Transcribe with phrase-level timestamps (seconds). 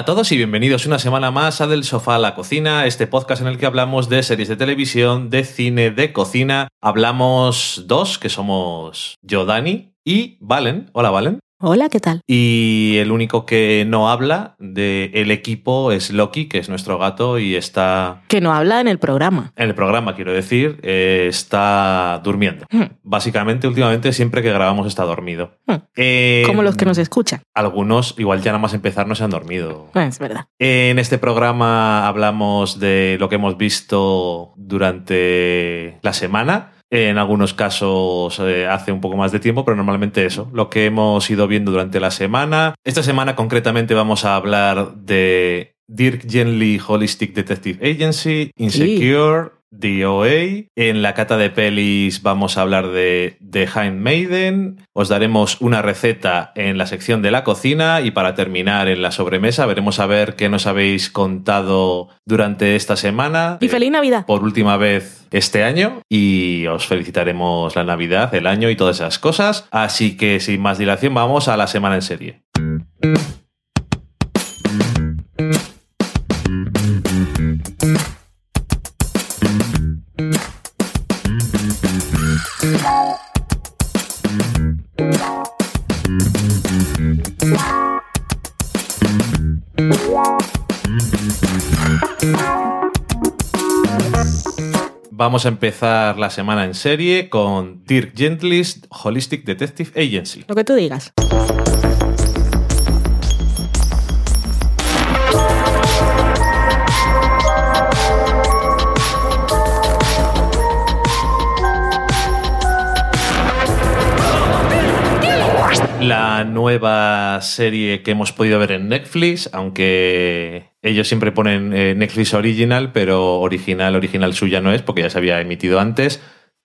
[0.00, 3.06] Hola a todos y bienvenidos una semana más a Del Sofá a la Cocina, este
[3.06, 6.68] podcast en el que hablamos de series de televisión, de cine, de cocina.
[6.80, 10.88] Hablamos dos, que somos yo, Dani, y Valen.
[10.94, 11.40] Hola, Valen.
[11.62, 12.22] Hola, ¿qué tal?
[12.26, 17.54] Y el único que no habla del equipo es Loki, que es nuestro gato y
[17.54, 18.22] está...
[18.28, 19.52] Que no habla en el programa.
[19.56, 22.64] En el programa, quiero decir, eh, está durmiendo.
[22.70, 22.84] Hmm.
[23.02, 25.52] Básicamente, últimamente, siempre que grabamos está dormido.
[25.66, 25.74] Hmm.
[25.96, 27.42] Eh, Como los que nos escuchan.
[27.54, 29.90] Algunos, igual ya nada más empezar, no se han dormido.
[29.92, 30.46] Ah, Es verdad.
[30.58, 36.72] En este programa hablamos de lo que hemos visto durante la semana.
[36.90, 40.86] En algunos casos eh, hace un poco más de tiempo, pero normalmente eso, lo que
[40.86, 42.74] hemos ido viendo durante la semana.
[42.84, 50.66] Esta semana concretamente vamos a hablar de Dirk Gently Holistic Detective Agency, Insecure, DOA.
[50.76, 54.78] En la cata de pelis vamos a hablar de The Handmaiden.
[54.92, 59.10] Os daremos una receta en la sección de la cocina y para terminar en la
[59.12, 63.58] sobremesa veremos a ver qué nos habéis contado durante esta semana.
[63.60, 64.26] Y Eh, feliz Navidad.
[64.26, 69.18] por última vez este año y os felicitaremos la Navidad, el año y todas esas
[69.18, 69.68] cosas.
[69.70, 72.42] Así que sin más dilación vamos a la semana en serie.
[95.20, 100.46] Vamos a empezar la semana en serie con Dirk Gently's Holistic Detective Agency.
[100.48, 101.12] Lo que tú digas.
[116.44, 122.92] Nueva serie que hemos podido ver en Netflix, aunque ellos siempre ponen eh, Netflix Original,
[122.92, 126.20] pero original, original suya no es, porque ya se había emitido antes.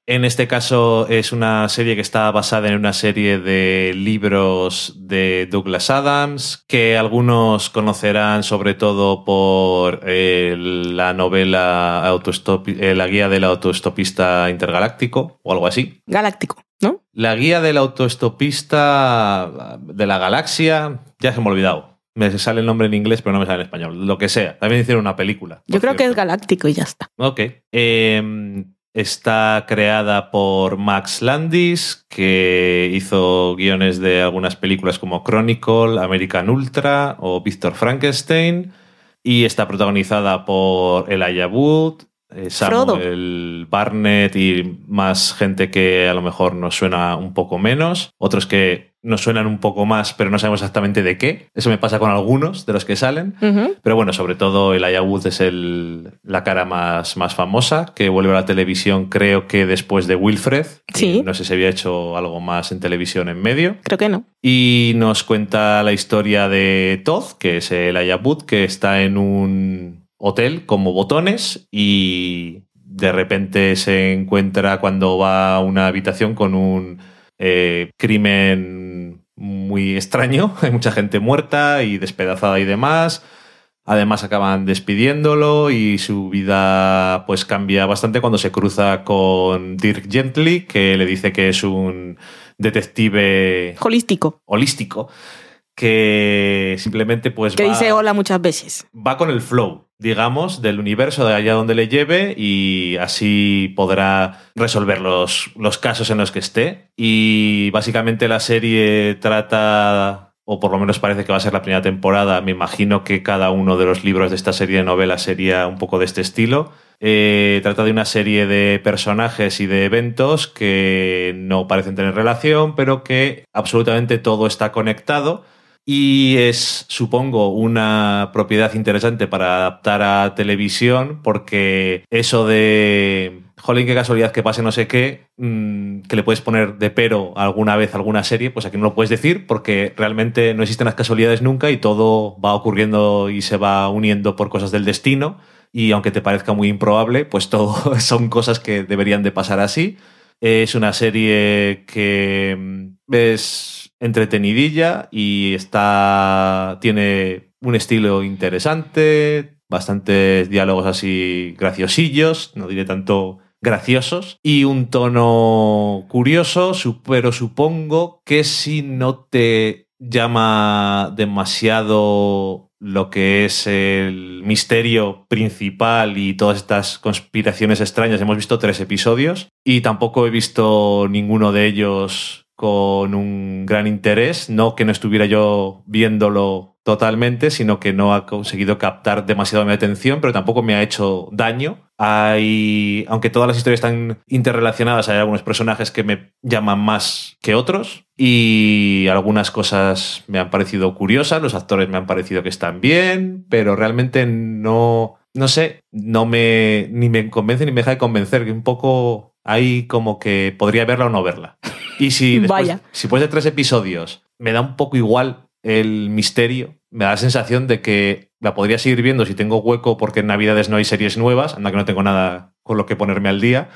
[0.08, 5.48] En este caso es una serie que está basada en una serie de libros de
[5.50, 12.20] Douglas Adams, que algunos conocerán sobre todo por eh, la novela
[12.68, 16.04] eh, La guía del autoestopista intergaláctico o algo así.
[16.06, 16.65] Galáctico.
[17.16, 21.98] La guía del autoestopista de la galaxia, ya se me ha olvidado.
[22.14, 24.06] Me sale el nombre en inglés, pero no me sale en español.
[24.06, 24.60] Lo que sea.
[24.60, 25.64] También hicieron una película.
[25.66, 27.08] Yo creo que es galáctico y ya está.
[27.16, 27.40] Ok.
[27.72, 36.50] Eh, está creada por Max Landis, que hizo guiones de algunas películas como Chronicle, American
[36.50, 38.74] Ultra o Víctor Frankenstein.
[39.24, 42.94] Y está protagonizada por Elijah Wood, eh, Frodo.
[42.94, 48.12] Samuel Barnett y más gente que a lo mejor nos suena un poco menos.
[48.18, 51.48] Otros que nos suenan un poco más, pero no sabemos exactamente de qué.
[51.54, 53.36] Eso me pasa con algunos de los que salen.
[53.84, 58.32] Pero bueno, sobre todo el Wood es el, la cara más, más famosa, que vuelve
[58.32, 60.66] a la televisión creo que después de Wilfred.
[60.94, 61.22] Sí.
[61.24, 63.78] No sé si había hecho algo más en televisión en medio.
[63.84, 64.26] Creo que no.
[64.42, 70.05] Y nos cuenta la historia de Todd, que es el Wood, que está en un
[70.18, 77.00] hotel como botones y de repente se encuentra cuando va a una habitación con un
[77.38, 80.54] eh, crimen muy extraño.
[80.62, 83.24] Hay mucha gente muerta y despedazada y demás.
[83.88, 90.62] Además acaban despidiéndolo y su vida pues cambia bastante cuando se cruza con Dirk Gently,
[90.62, 92.18] que le dice que es un
[92.58, 94.42] detective Holístico.
[94.46, 95.10] holístico
[95.76, 98.88] que simplemente pues Que va, dice hola muchas veces.
[98.96, 104.40] va con el flow, digamos, del universo de allá donde le lleve y así podrá
[104.56, 106.92] resolver los, los casos en los que esté.
[106.96, 111.62] Y básicamente la serie trata, o por lo menos parece que va a ser la
[111.62, 115.24] primera temporada, me imagino que cada uno de los libros de esta serie de novelas
[115.24, 116.72] sería un poco de este estilo.
[117.02, 122.76] Eh, trata de una serie de personajes y de eventos que no parecen tener relación,
[122.76, 125.44] pero que absolutamente todo está conectado.
[125.88, 133.94] Y es, supongo, una propiedad interesante para adaptar a televisión, porque eso de, jolín, qué
[133.94, 137.94] casualidad que pase no sé qué, mm, que le puedes poner de pero alguna vez
[137.94, 141.70] alguna serie, pues aquí no lo puedes decir, porque realmente no existen las casualidades nunca
[141.70, 145.38] y todo va ocurriendo y se va uniendo por cosas del destino.
[145.72, 149.98] Y aunque te parezca muy improbable, pues todo son cosas que deberían de pasar así.
[150.42, 153.75] Es una serie que mm, es
[154.06, 164.38] entretenidilla y está tiene un estilo interesante, bastantes diálogos así graciosillos, no diré tanto graciosos,
[164.44, 166.74] y un tono curioso,
[167.04, 176.36] pero supongo que si no te llama demasiado lo que es el misterio principal y
[176.36, 178.22] todas estas conspiraciones extrañas.
[178.22, 184.50] Hemos visto tres episodios y tampoco he visto ninguno de ellos con un gran interés.
[184.50, 189.74] No que no estuviera yo viéndolo totalmente, sino que no ha conseguido captar demasiado mi
[189.74, 191.80] atención, pero tampoco me ha hecho daño.
[191.98, 197.56] Hay, aunque todas las historias están interrelacionadas, hay algunos personajes que me llaman más que
[197.56, 202.82] otros y algunas cosas me han parecido curiosas, los actores me han parecido que están
[202.82, 207.98] bien, pero realmente no, no sé, no me ni me convence ni me deja de
[207.98, 211.58] convencer, que un poco hay como que podría verla o no verla.
[212.00, 212.80] Y si después, Vaya.
[212.92, 217.18] si después de tres episodios me da un poco igual el misterio, me da la
[217.18, 220.86] sensación de que la podría seguir viendo si tengo hueco porque en Navidades no hay
[220.86, 223.70] series nuevas, anda que no tengo nada con lo que ponerme al día,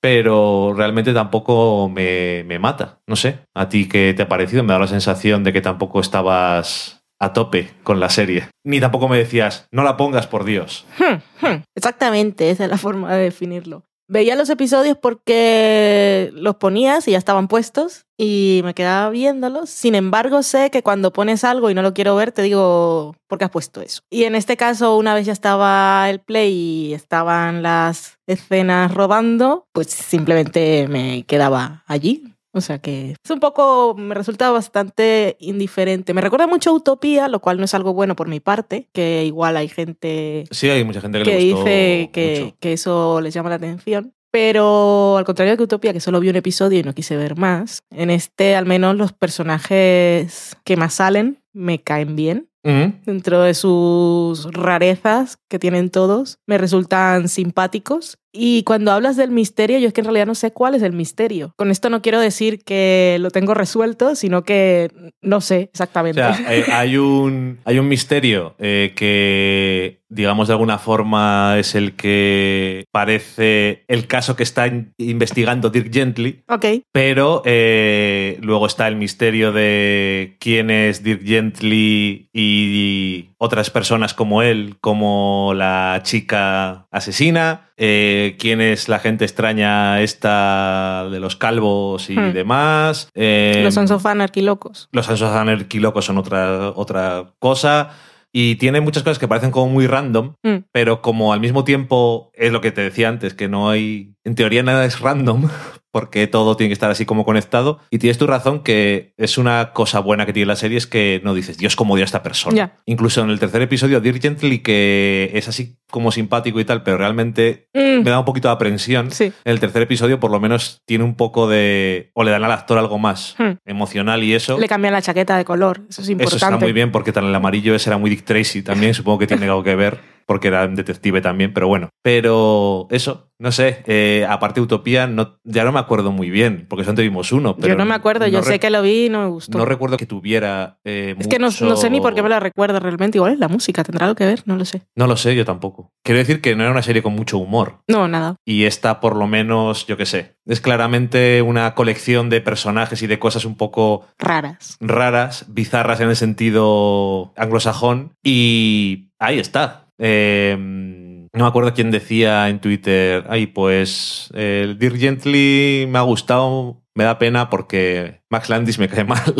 [0.00, 3.00] pero realmente tampoco me, me mata.
[3.06, 4.64] No sé, ¿a ti qué te ha parecido?
[4.64, 8.48] Me da la sensación de que tampoco estabas a tope con la serie.
[8.64, 10.86] Ni tampoco me decías, no la pongas por Dios.
[10.98, 11.62] Hmm, hmm.
[11.76, 13.84] Exactamente, esa es la forma de definirlo.
[14.12, 19.70] Veía los episodios porque los ponías y ya estaban puestos y me quedaba viéndolos.
[19.70, 23.38] Sin embargo, sé que cuando pones algo y no lo quiero ver, te digo, ¿por
[23.38, 24.02] qué has puesto eso?
[24.10, 29.68] Y en este caso, una vez ya estaba el play y estaban las escenas rodando,
[29.70, 32.29] pues simplemente me quedaba allí.
[32.52, 36.14] O sea que es un poco, me resulta bastante indiferente.
[36.14, 39.24] Me recuerda mucho a Utopía, lo cual no es algo bueno por mi parte, que
[39.24, 42.56] igual hay gente Sí, hay mucha gente que, que le gustó dice que, mucho.
[42.58, 44.12] que eso les llama la atención.
[44.32, 47.82] Pero al contrario que Utopía, que solo vi un episodio y no quise ver más,
[47.90, 52.46] en este al menos los personajes que más salen me caen bien.
[52.62, 58.18] Dentro de sus rarezas que tienen todos, me resultan simpáticos.
[58.32, 60.92] Y cuando hablas del misterio, yo es que en realidad no sé cuál es el
[60.92, 61.52] misterio.
[61.56, 64.90] Con esto no quiero decir que lo tengo resuelto, sino que
[65.20, 66.20] no sé O exactamente.
[66.20, 71.94] sea, hay, hay un, hay un misterio eh, que, digamos, de alguna forma es el
[71.96, 78.86] que parece el caso que está in- investigando Dirk Gently, ok, pero eh, luego está
[78.88, 86.86] el misterio de quién es Dirk Gently y otras personas como él, como la chica
[86.90, 92.32] asesina, eh, quién es la gente extraña esta de los calvos y Hmm.
[92.34, 93.08] demás.
[93.14, 94.88] eh, los Sons of Anarchy locos.
[94.92, 97.90] los Sons of Anarchy locos son otra, otra cosa.
[98.32, 100.58] Y tiene muchas cosas que parecen como muy random, Mm.
[100.70, 104.14] pero como al mismo tiempo es lo que te decía antes, que no hay.
[104.24, 105.48] En teoría nada es random,
[105.92, 107.80] porque todo tiene que estar así como conectado.
[107.90, 111.20] Y tienes tu razón que es una cosa buena que tiene la serie, es que
[111.24, 112.74] no dices, Dios, cómo odio a esta persona.
[112.86, 116.98] Incluso en el tercer episodio, Dirk Gently, que es así como simpático y tal, pero
[116.98, 119.10] realmente Mm, me da un poquito de aprensión.
[119.10, 119.24] sí.
[119.44, 122.10] En el tercer episodio, por lo menos, tiene un poco de.
[122.14, 123.52] o le dan al actor algo más Hmm.
[123.64, 124.58] emocional y eso.
[124.58, 126.36] Le cambian la chaqueta de color, eso es importante.
[126.36, 129.18] Eso está muy bien porque tan el amarillo ese era muy Dick Tracy también, supongo
[129.20, 129.98] que tiene algo que ver
[130.30, 131.88] porque era un detective también, pero bueno.
[132.04, 136.66] Pero eso, no sé, eh, aparte de Utopía, no, ya no me acuerdo muy bien,
[136.68, 137.56] porque solamente vimos uno.
[137.56, 139.58] Pero Yo no me acuerdo, yo sé que lo vi y no me gustó.
[139.58, 142.38] No recuerdo que tuviera eh, es que no, no sé ni por qué me la
[142.38, 143.18] recuerda realmente.
[143.18, 144.82] Igual es la música, tendrá algo que ver, no lo sé.
[144.94, 145.90] No lo sé, yo tampoco.
[146.04, 147.80] Quiero decir que no era una serie con mucho humor.
[147.88, 148.36] No, nada.
[148.44, 153.08] Y esta, por lo menos, yo qué sé, es claramente una colección de personajes y
[153.08, 154.76] de cosas un poco Raras.
[154.80, 158.12] raras, bizarras en el sentido anglosajón.
[158.22, 159.89] Y ahí está.
[160.00, 166.02] Eh, no me acuerdo quién decía en Twitter, ay, pues el Dirk Gently me ha
[166.02, 169.34] gustado, me da pena porque Max Landis me cae mal.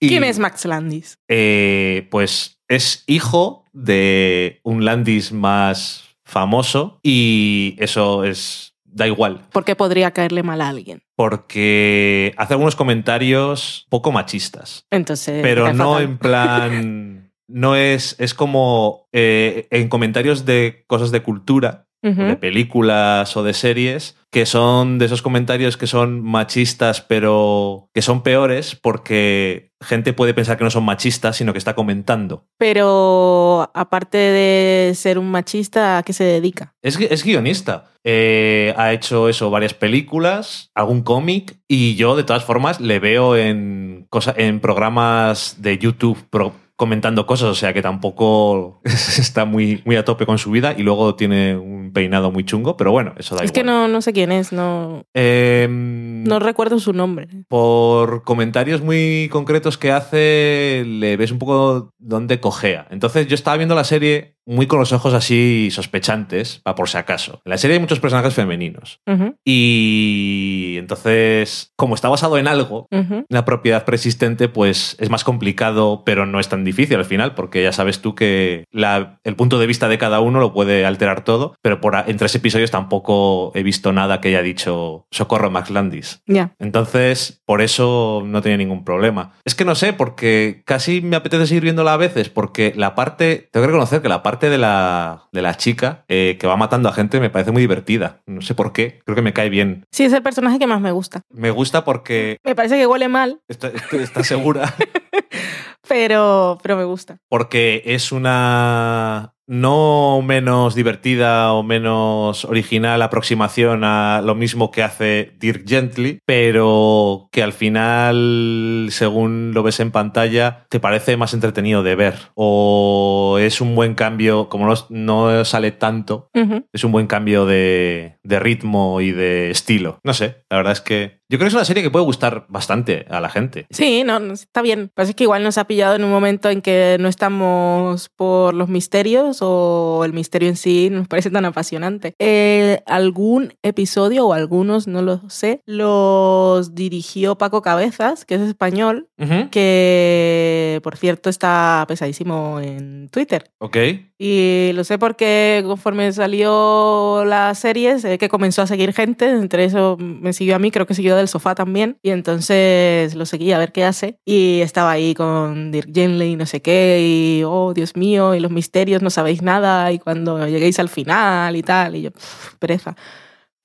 [0.00, 1.18] Y, ¿Quién es Max Landis?
[1.28, 9.40] eh, pues es hijo de un Landis más famoso y eso es, da igual.
[9.52, 11.02] ¿Por qué podría caerle mal a alguien?
[11.16, 14.84] Porque hace algunos comentarios poco machistas.
[14.90, 15.40] Entonces.
[15.42, 16.02] pero no fatal.
[16.04, 17.24] en plan.
[17.48, 18.14] No es.
[18.18, 24.46] Es como eh, en comentarios de cosas de cultura, de películas o de series, que
[24.46, 30.56] son de esos comentarios que son machistas, pero que son peores porque gente puede pensar
[30.56, 32.46] que no son machistas, sino que está comentando.
[32.56, 36.72] Pero aparte de ser un machista, ¿a qué se dedica?
[36.82, 37.90] Es, es guionista.
[38.04, 43.36] Eh, ha hecho eso, varias películas, algún cómic, y yo, de todas formas, le veo
[43.36, 49.82] en, cosa, en programas de YouTube pro- comentando cosas, o sea que tampoco está muy,
[49.84, 53.14] muy a tope con su vida y luego tiene un peinado muy chungo, pero bueno,
[53.18, 53.74] eso da es que igual.
[53.74, 57.26] no, no sé quién es, no, Em, no recuerdo su nombre.
[57.48, 62.86] por comentarios muy concretos que hace, le ves un poco dónde cojea.
[62.90, 66.96] Entonces yo estaba viendo la serie muy con los ojos así sospechantes, para por si
[66.98, 67.42] acaso.
[67.44, 69.00] En la serie hay muchos personajes femeninos.
[69.44, 73.24] Y entonces, como está basado en algo, ujú.
[73.28, 77.62] una propiedad preexistente, pues es más complicado, pero no es tan difícil al final, porque
[77.62, 81.24] ya sabes tú que la- el punto de vista de cada uno lo puede alterar
[81.24, 85.70] todo, pero por en tres episodios tampoco he visto nada que haya dicho Socorro Max
[85.70, 86.22] Landis.
[86.26, 86.54] Ya.
[86.58, 89.32] Entonces, por eso no tenía ningún problema.
[89.44, 93.48] Es que no sé, porque casi me apetece seguir viéndola a veces, porque la parte,
[93.52, 96.88] tengo que reconocer que la parte de la, de la chica eh, que va matando
[96.88, 98.20] a gente me parece muy divertida.
[98.26, 99.84] No sé por qué, creo que me cae bien.
[99.90, 101.22] Sí, es el personaje que más me gusta.
[101.30, 104.74] Me gusta porque Me parece que huele mal, está, está segura,
[105.88, 107.18] pero, pero me gusta.
[107.28, 115.32] porque es una no menos divertida o menos original aproximación a lo mismo que hace
[115.40, 121.82] Dirk Gently, pero que al final, según lo ves en pantalla, te parece más entretenido
[121.82, 122.14] de ver.
[122.34, 126.30] O es un buen cambio, como no, no sale tanto,
[126.72, 129.98] es un buen cambio de, de ritmo y de estilo.
[130.04, 132.46] No sé, la verdad es que yo creo que es una serie que puede gustar
[132.48, 133.66] bastante a la gente.
[133.70, 134.90] Sí, no, está bien.
[134.94, 138.54] Pasa es que igual nos ha pillado en un momento en que no estamos por
[138.54, 142.14] los misterios o el misterio en sí nos parece tan apasionante.
[142.18, 149.08] Eh, algún episodio o algunos, no lo sé, los dirigió Paco Cabezas, que es español,
[149.18, 149.50] Ujú.
[149.50, 153.50] que por cierto está pesadísimo en Twitter.
[153.58, 153.76] Ok.
[154.18, 159.64] Y lo sé porque conforme salió la serie, sé que comenzó a seguir gente, entre
[159.64, 163.52] eso me siguió a mí, creo que siguió del sofá también, y entonces lo seguí
[163.52, 164.18] a ver qué hace.
[164.24, 168.40] Y estaba ahí con Dirk Gently y no sé qué, y oh, Dios mío, y
[168.40, 172.10] los misterios, no sabéis nada, y cuando lleguéis al final y tal, y yo,
[172.58, 172.96] pereza.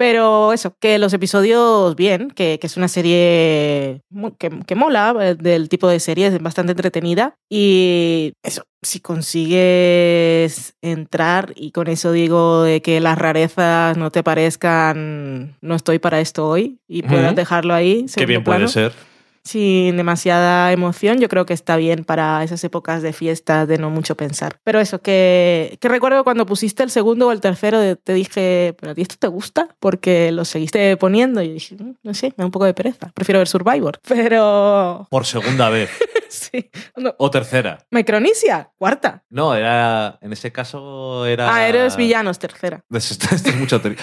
[0.03, 4.01] Pero eso, que los episodios bien, que, que es una serie
[4.37, 7.35] que, que mola, eh, del tipo de serie, es bastante entretenida.
[7.49, 14.23] Y eso, si consigues entrar, y con eso digo de que las rarezas no te
[14.23, 18.01] parezcan, no estoy para esto hoy, y puedas dejarlo ahí.
[18.01, 19.12] Qué segundo bien plano, puede ser.
[19.45, 23.89] Sin demasiada emoción, yo creo que está bien para esas épocas de fiestas de no
[23.89, 24.57] mucho pensar.
[24.63, 28.93] Pero eso, que, que recuerdo cuando pusiste el segundo o el tercero, te dije, ¿pero
[28.93, 29.67] a ti esto te gusta?
[29.79, 32.73] Porque lo seguiste poniendo y yo dije, "Mm, no sé, me da un poco de
[32.73, 33.11] pereza.
[33.13, 33.99] Prefiero ver Survivor.
[34.07, 35.07] Pero...
[35.09, 35.89] Por segunda vez.
[36.29, 36.69] sí.
[36.95, 37.13] No.
[37.17, 37.79] O tercera.
[37.91, 39.23] Micronesia, cuarta.
[39.29, 40.17] No, era.
[40.21, 41.53] En ese caso era.
[41.53, 42.83] Ah, eres villanos, tercera.
[42.91, 43.97] Esto, esto es teoría.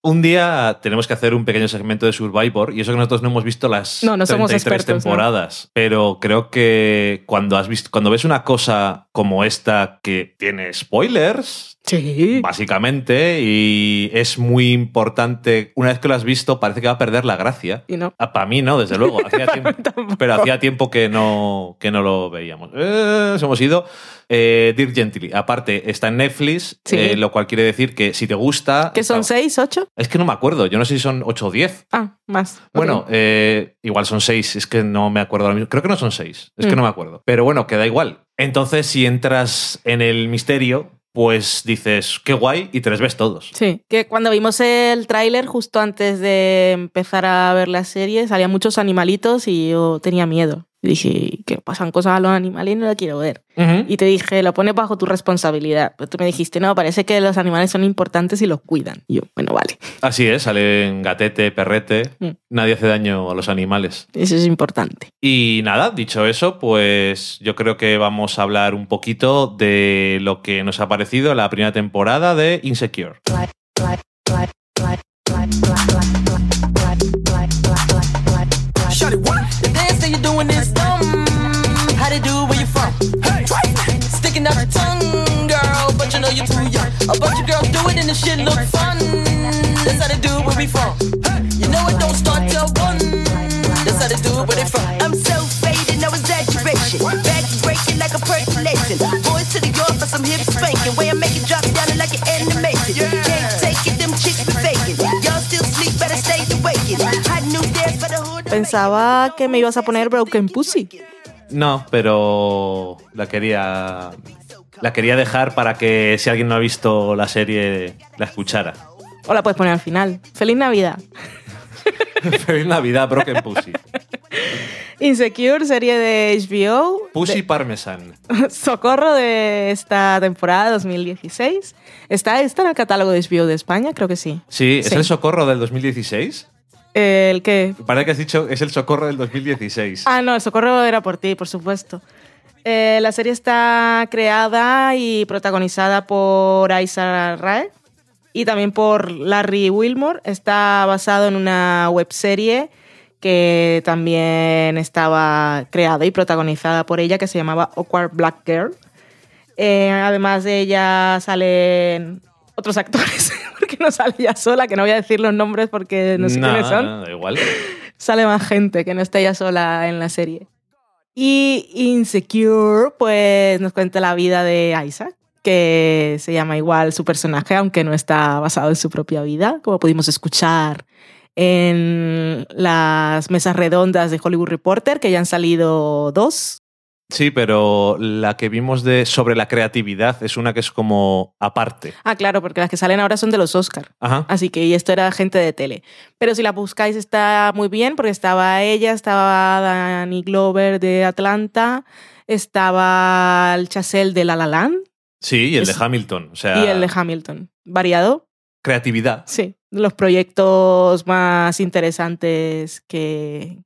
[0.00, 3.30] Un día tenemos que hacer un pequeño segmento de Survivor y eso que nosotros no
[3.30, 5.10] hemos visto las No, no somos 33 expertos, ¿no?
[5.10, 10.72] temporadas, pero creo que cuando has visto cuando ves una cosa como esta que tiene
[10.72, 12.40] spoilers, Sí.
[12.42, 16.98] básicamente, y es muy importante, una vez que lo has visto parece que va a
[16.98, 17.84] perder la gracia.
[17.88, 18.12] Y no.
[18.12, 19.18] para mí no, desde luego.
[19.26, 20.16] Hacía tiempo- Tampoco.
[20.18, 22.70] pero hacía tiempo que no, que no lo veíamos.
[22.76, 23.86] Eh, hemos ido.
[24.30, 26.96] Eh, Dirk Gently, aparte, está en Netflix, Sí.
[26.98, 28.92] eh, lo cual quiere decir que si te gusta.
[28.94, 29.88] ¿Que son está- seis, ocho?
[29.96, 31.86] Es que no me acuerdo, yo no sé si son 8 o 10.
[31.92, 32.60] Ah, más.
[32.74, 35.68] Bueno, eh, igual son 6, es que no me acuerdo ahora mismo.
[35.70, 36.76] Creo que no son 6, es que Mm.
[36.76, 37.22] no me acuerdo.
[37.24, 38.20] Pero bueno, queda igual.
[38.36, 43.50] Entonces, si entras en el misterio, pues dices, qué guay, y te les ves todos.
[43.54, 48.50] Sí, que cuando vimos el tráiler justo antes de empezar a ver la serie, salían
[48.52, 50.66] muchos animalitos y yo tenía miedo.
[50.80, 53.42] Dije, que pasan cosas a los animales y no la quiero ver.
[53.88, 55.94] Y te dije, lo pones bajo tu responsabilidad.
[55.98, 59.02] Pero tú me dijiste, no, parece que los animales son importantes y los cuidan.
[59.08, 62.10] Y yo, bueno, vale, Así es, salen gatete, perrete.
[62.20, 62.28] Mm.
[62.50, 64.06] Nadie hace daño a los animales.
[64.12, 65.08] eso es importante.
[65.20, 70.42] Y nada, dicho eso, pues yo creo que vamos a hablar un poquito de lo
[70.42, 73.20] que nos ha parecido la primera temporada de Insecure.
[73.28, 75.07] Shawty,
[84.38, 86.90] sticking out your tongue, girl, but you know you're too young.
[87.10, 88.98] A bunch of girls do it and the shit look fun.
[89.84, 90.94] That's how they do where we from.
[91.58, 92.98] You know it don't start till one.
[93.82, 94.86] That's how they do it where they from.
[95.02, 97.02] I'm so faded, no exaggeration.
[97.22, 98.98] Back breaking like a percolation.
[99.26, 100.94] Boys to the yard for some hip spanking.
[100.96, 102.94] Way I make it drop down like an animation.
[103.26, 104.98] Can't take it, them chicks be faking.
[105.24, 107.02] Y'all still sleep, better stay awakened.
[107.26, 108.44] Hot new dance for the hood.
[108.46, 110.86] Pensaba que me ibas a poner Broken Pussy.
[111.50, 114.10] No, pero la quería
[114.80, 118.74] la quería dejar para que si alguien no ha visto la serie la escuchara.
[119.26, 120.20] O la puedes poner al final.
[120.34, 120.98] Feliz Navidad.
[122.46, 123.72] Feliz Navidad, Broken Pussy.
[125.00, 127.08] Insecure, serie de HBO.
[127.12, 128.14] Pussy Parmesan.
[128.50, 131.74] Socorro de esta temporada 2016.
[132.08, 133.92] ¿Está, ¿Está en el catálogo de HBO de España?
[133.94, 134.40] Creo que sí.
[134.48, 134.94] Sí, ¿es Sí.
[134.96, 136.48] el socorro del 2016?
[136.98, 137.76] ¿El qué?
[137.86, 140.02] Parece que has dicho es el socorro del 2016.
[140.06, 142.02] Ah, no, el socorro era por ti, por supuesto.
[142.64, 147.70] Eh, la serie está creada y protagonizada por Isa Rae
[148.32, 150.20] y también por Larry Wilmore.
[150.24, 152.68] Está basado en una webserie
[153.20, 158.74] que también estaba creada y protagonizada por ella, que se llamaba Awkward Black Girl.
[159.56, 162.22] Eh, además de ella salen
[162.58, 166.16] otros actores, porque no sale ella sola, que no voy a decir los nombres porque
[166.18, 167.04] no sé Nah, quiénes son.
[167.04, 167.38] Da igual.
[167.96, 170.48] Sale más gente que no está ella sola en la serie.
[171.14, 177.54] Y Insecure, pues nos cuenta la vida de Isaac, que se llama igual su personaje,
[177.54, 180.84] aunque no está basado en su propia vida, como pudimos escuchar
[181.36, 186.62] en las mesas redondas de Hollywood Reporter, que ya han salido dos.
[187.10, 191.94] Sí, pero la que vimos de sobre la creatividad es una que es como aparte.
[192.04, 193.94] Ah, claro, porque las que salen ahora son de los Oscar.
[193.98, 194.26] Ajá.
[194.28, 195.82] Así que y esto era gente de tele.
[196.18, 201.86] Pero si la buscáis está muy bien porque estaba ella, estaba Danny Glover de Atlanta,
[202.26, 204.76] estaba el Chazelle de La La Land
[205.20, 206.30] Sí, y el Es- de Hamilton.
[206.32, 207.50] O sea, y el de Hamilton.
[207.64, 208.28] Variado,
[208.62, 209.24] creatividad.
[209.26, 209.54] sí.
[209.70, 213.58] Los proyectos más interesantes que,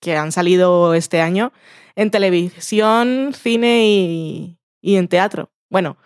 [0.00, 1.52] que, han salido este año
[1.94, 5.50] en televisión, cine y, y en teatro.
[5.68, 5.98] Bueno,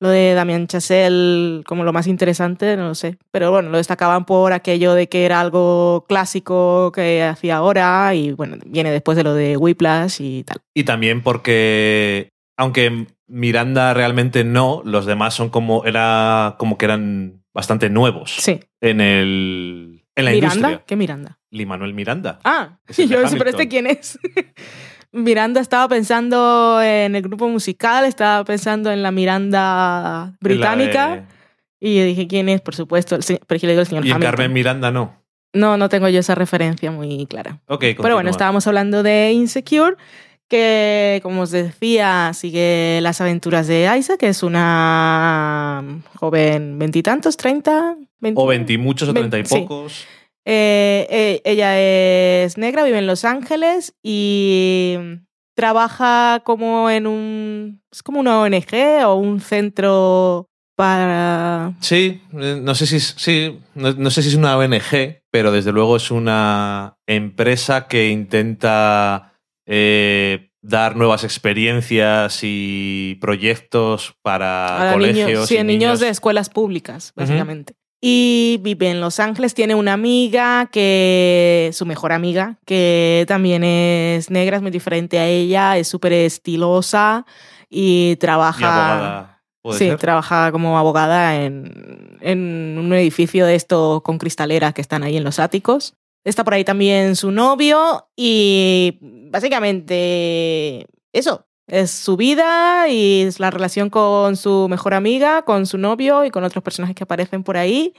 [0.00, 3.18] lo de Damien Chazelle como lo más interesante, no lo sé.
[3.30, 8.32] Pero bueno, lo destacaban por aquello de que era algo clásico que hacía ahora y
[8.32, 10.58] bueno, viene después de lo de Whiplash y tal.
[10.74, 17.42] Y también porque, aunque Miranda realmente no, los demás son como, era como que eran
[17.58, 18.60] bastante nuevos Sí.
[18.80, 20.54] en, el, en la ¿Miranda?
[20.54, 20.84] industria.
[20.86, 21.38] ¿Qué Miranda?
[21.50, 22.38] Lee Manuel Miranda.
[22.44, 24.18] Ah, de yo pero este quién es.
[25.12, 31.24] Miranda estaba pensando en el grupo musical, estaba pensando en la Miranda británica La de-
[31.80, 33.86] y yo dije quién es, por supuesto, el se- pero es que le digo el
[33.88, 34.30] señor Y Hamilton.
[34.30, 35.24] Carmen Miranda no.
[35.54, 37.60] No, no tengo yo esa referencia muy clara.
[37.66, 39.96] Ok, Pero bueno, estábamos hablando de Insecure,
[40.48, 45.84] que como os decía, sigue las aventuras de Isa, que es una
[46.16, 47.96] joven veintitantos, treinta,
[48.34, 49.60] O 20 y muchos o 30 y sí.
[49.60, 50.06] pocos.
[50.44, 54.96] Eh, eh, ella es negra, vive en Los Ángeles y
[55.54, 57.82] trabaja como en un.
[57.92, 61.74] Es como una ONG o un centro para.
[61.80, 65.52] Sí, eh, no sé si es, sí, no, no sé si es una ONG, pero
[65.52, 69.34] desde luego es una empresa que intenta
[69.70, 75.28] eh, dar nuevas experiencias y proyectos para colegios.
[75.28, 77.74] niños, sí, y niños de escuelas públicas, básicamente.
[78.00, 84.30] Y vive en Los Ángeles, tiene una amiga que, su mejor amiga, que también es
[84.30, 87.26] negra, es muy diferente a ella, es súper estilosa
[87.68, 88.60] y trabaja...
[88.60, 89.42] y abogada.
[89.62, 89.98] ¿puede Sí, ser?
[89.98, 95.24] trabaja como abogada en, en un edificio de estos con cristaleras que están ahí en
[95.24, 95.94] los áticos.
[96.24, 98.98] Está por ahí también su novio y
[99.30, 101.44] básicamente eso.
[101.66, 106.30] Es su vida y es la relación con su mejor amiga, con su novio y
[106.30, 107.92] con otros personajes que aparecen por ahí.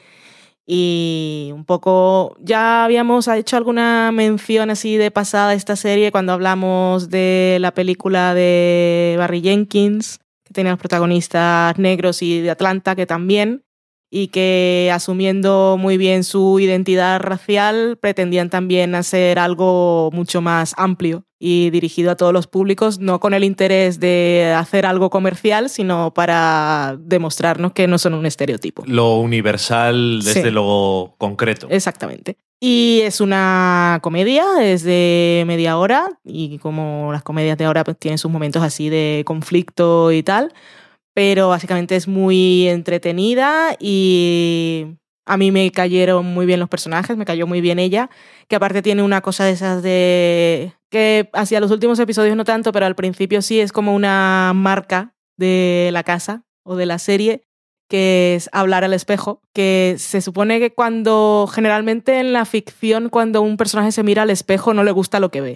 [0.65, 6.33] Y un poco, ya habíamos hecho alguna mención así de pasada a esta serie cuando
[6.33, 12.95] hablamos de la película de Barry Jenkins, que tenía los protagonistas negros y de Atlanta,
[12.95, 13.63] que también,
[14.11, 21.25] y que asumiendo muy bien su identidad racial, pretendían también hacer algo mucho más amplio
[21.37, 26.13] y dirigido a todos los públicos, no con el interés de hacer algo comercial, sino
[26.13, 28.83] para demostrarnos que no son un estereotipo.
[28.87, 30.51] Lo universal desde Sí.
[30.51, 31.67] lo concreto.
[31.69, 32.37] Exactamente.
[32.59, 37.97] Y es una comedia, es de media hora y como las comedias de ahora pues,
[37.97, 40.51] tienen sus momentos así de conflicto y tal,
[41.13, 44.85] pero básicamente es muy entretenida y
[45.25, 48.09] a mí me cayeron muy bien los personajes, me cayó muy bien ella,
[48.47, 52.71] que aparte tiene una cosa de esas de que hacia los últimos episodios no tanto,
[52.71, 57.43] pero al principio sí es como una marca de la casa o de la serie
[57.89, 63.41] que es hablar al espejo, que se supone que cuando, generalmente en la ficción, cuando
[63.41, 65.55] un personaje se mira al espejo no le gusta lo que ve.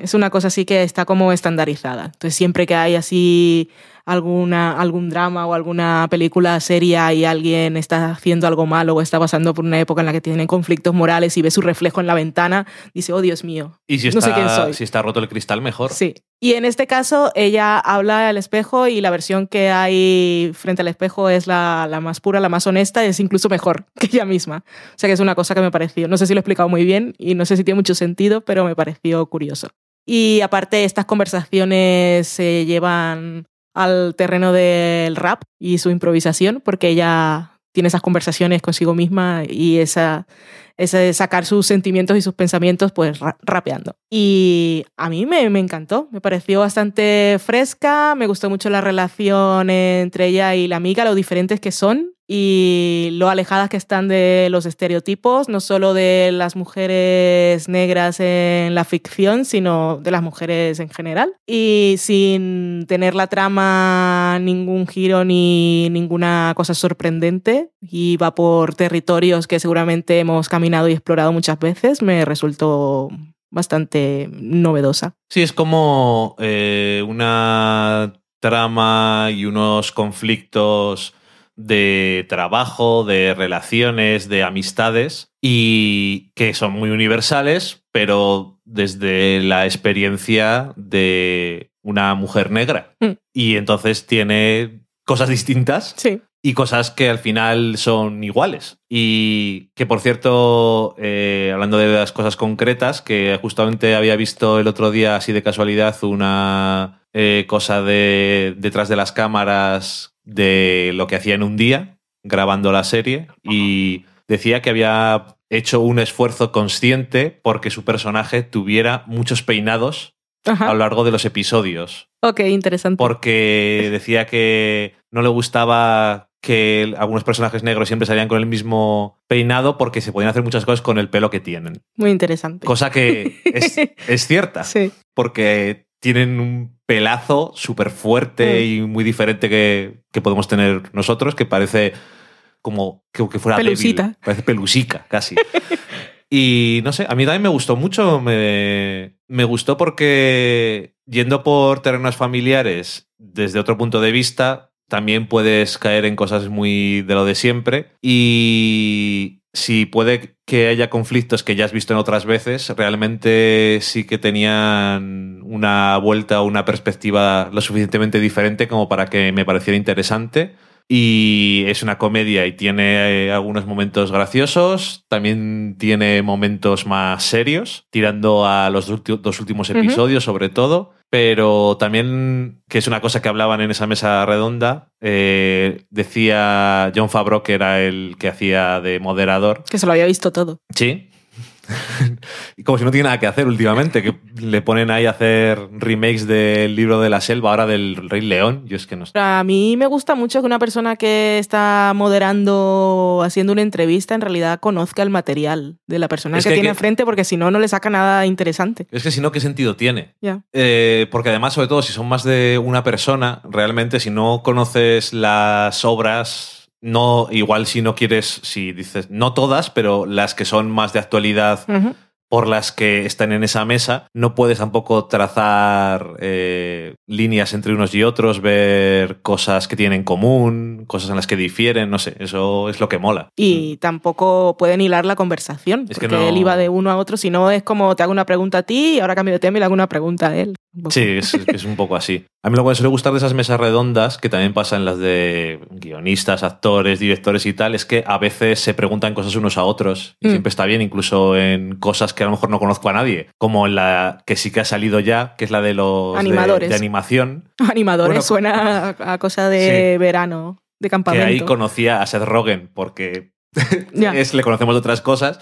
[0.00, 2.06] Es una cosa así que está como estandarizada.
[2.06, 3.68] Entonces siempre que hay así
[4.04, 9.18] alguna, algún drama o alguna película seria y alguien está haciendo algo malo o está
[9.18, 12.06] pasando por una época en la que tiene conflictos morales y ve su reflejo en
[12.06, 14.74] la ventana, dice, oh Dios mío, Y si no está, sé quién soy.
[14.74, 15.92] si está roto el cristal, mejor.
[15.92, 16.14] Sí.
[16.40, 20.88] Y en este caso, ella habla al espejo y la versión que hay frente al
[20.88, 24.64] espejo es la, la más pura, la más honesta, es incluso mejor que ella misma.
[24.66, 26.08] O sea que es una cosa que me pareció.
[26.08, 28.40] No sé si lo he explicado muy bien y no sé si tiene mucho sentido,
[28.40, 29.68] pero me pareció curioso.
[30.04, 37.60] Y aparte, estas conversaciones se llevan al terreno del rap y su improvisación, porque ella
[37.72, 40.26] tiene esas conversaciones consigo misma y esa,
[40.76, 43.96] ese sacar sus sentimientos y sus pensamientos pues ra- rapeando.
[44.10, 49.70] Y a mí me, me encantó, me pareció bastante fresca, me gustó mucho la relación
[49.70, 54.48] entre ella y la amiga, lo diferentes que son y lo alejadas que están de
[54.50, 60.80] los estereotipos, no solo de las mujeres negras en la ficción, sino de las mujeres
[60.80, 61.34] en general.
[61.46, 69.46] Y sin tener la trama ningún giro ni ninguna cosa sorprendente, y va por territorios
[69.46, 73.10] que seguramente hemos caminado y explorado muchas veces, me resultó
[73.50, 75.16] bastante novedosa.
[75.28, 81.12] Sí, es como eh, una trama y unos conflictos
[81.56, 90.72] de trabajo, de relaciones, de amistades y que son muy universales, pero desde la experiencia
[90.76, 92.94] de una mujer negra.
[93.00, 93.12] Mm.
[93.34, 96.22] Y entonces tiene cosas distintas Sí.
[96.42, 98.78] y cosas que al final son iguales.
[98.88, 104.68] Y que, por cierto, eh, hablando de las cosas concretas, que justamente había visto el
[104.68, 111.06] otro día, así de casualidad, una eh, cosa de detrás de las cámaras de lo
[111.06, 116.52] que hacía en un día, grabando la serie, y decía que había hecho un esfuerzo
[116.52, 122.96] consciente porque su personaje tuviera muchos peinados a lo largo de los episodios Ok, interesante.
[122.96, 129.20] porque decía que no le gustaba que algunos personajes negros siempre salían con el mismo
[129.28, 131.82] peinado porque se podían hacer muchas cosas con el pelo que tienen.
[131.96, 132.66] Muy interesante.
[132.66, 134.90] Cosa que es, es cierta, Sí.
[135.14, 138.64] porque tienen un pelazo súper fuerte Mm.
[138.64, 141.92] y muy diferente que, que podemos tener nosotros, que parece
[142.60, 143.70] como que, que fuera débil.
[143.70, 144.18] Pelusita.
[144.24, 145.36] Parece pelusica, casi.
[146.34, 148.18] Y no sé, a mí también me gustó mucho.
[148.22, 155.76] Me, me gustó porque yendo por terrenos familiares desde otro punto de vista, también puedes
[155.76, 157.90] caer en cosas muy de lo de siempre.
[158.00, 164.04] Y si puede que haya conflictos que ya has visto en otras veces, realmente sí
[164.04, 169.78] que tenían una vuelta o una perspectiva lo suficientemente diferente como para que me pareciera
[169.78, 170.54] interesante.
[170.90, 177.86] Y es una comedia y tiene eh, algunos momentos graciosos, también tiene momentos más serios,
[177.88, 183.28] tirando a los dos últimos episodios sobre todo, pero también, que es una cosa que
[183.28, 188.98] hablaban en esa mesa redonda, eh, decía John Favreau que era el que hacía de
[188.98, 189.62] moderador.
[189.70, 190.56] Que se lo había visto todo.
[190.74, 191.10] Sí.
[192.64, 196.26] Como si no tiene nada que hacer últimamente, que le ponen ahí a hacer remakes
[196.26, 198.64] del libro de la selva, ahora del Rey León.
[198.66, 199.12] Yo es que no sé.
[199.18, 204.20] A mí me gusta mucho que una persona que está moderando, haciendo una entrevista, en
[204.20, 207.50] realidad conozca el material de la persona Es que, tiene que- enfrente, porque si no,
[207.50, 208.86] no le saca nada interesante.
[208.90, 210.14] Es que si no, ¿qué sentido tiene?
[210.52, 215.12] Eh, porque además, sobre todo, si son más de una persona, realmente si no conoces
[215.12, 220.70] las obras, no, igual si no quieres, si dices, no todas, pero las que son
[220.70, 221.60] más de actualidad
[222.28, 227.94] por las que están en esa mesa, no puedes tampoco trazar eh, líneas entre unos
[227.94, 232.16] y otros, ver cosas que tienen en común, cosas en las que difieren, no sé,
[232.20, 233.28] eso es lo que mola.
[233.36, 236.96] Y tampoco pueden hilar la conversación, Es que porque no- él iba de uno a
[236.96, 239.38] otro, si no es como te hago una pregunta a ti y ahora cambio de
[239.38, 240.54] tema y le hago una pregunta a él.
[240.88, 242.24] Sí, es, es un poco así.
[242.44, 244.84] A mí lo que me suele gustar de esas mesas redondas, que también pasa en
[244.84, 249.58] las de guionistas, actores, directores y tal, es que a veces se preguntan cosas unos
[249.58, 250.30] a otros y Mm.
[250.30, 253.66] siempre está bien, incluso en cosas que a lo mejor no conozco a nadie, como
[253.68, 256.68] en la que sí que ha salido ya, que es la de los Animadores.
[256.68, 261.26] de animación, Animadores Bueno, suena a, a cosa de verano, de que campamento.
[261.28, 263.30] ahí conocía a Seth Rogen, porque
[263.94, 265.38] es, le conocemos de otras cosas,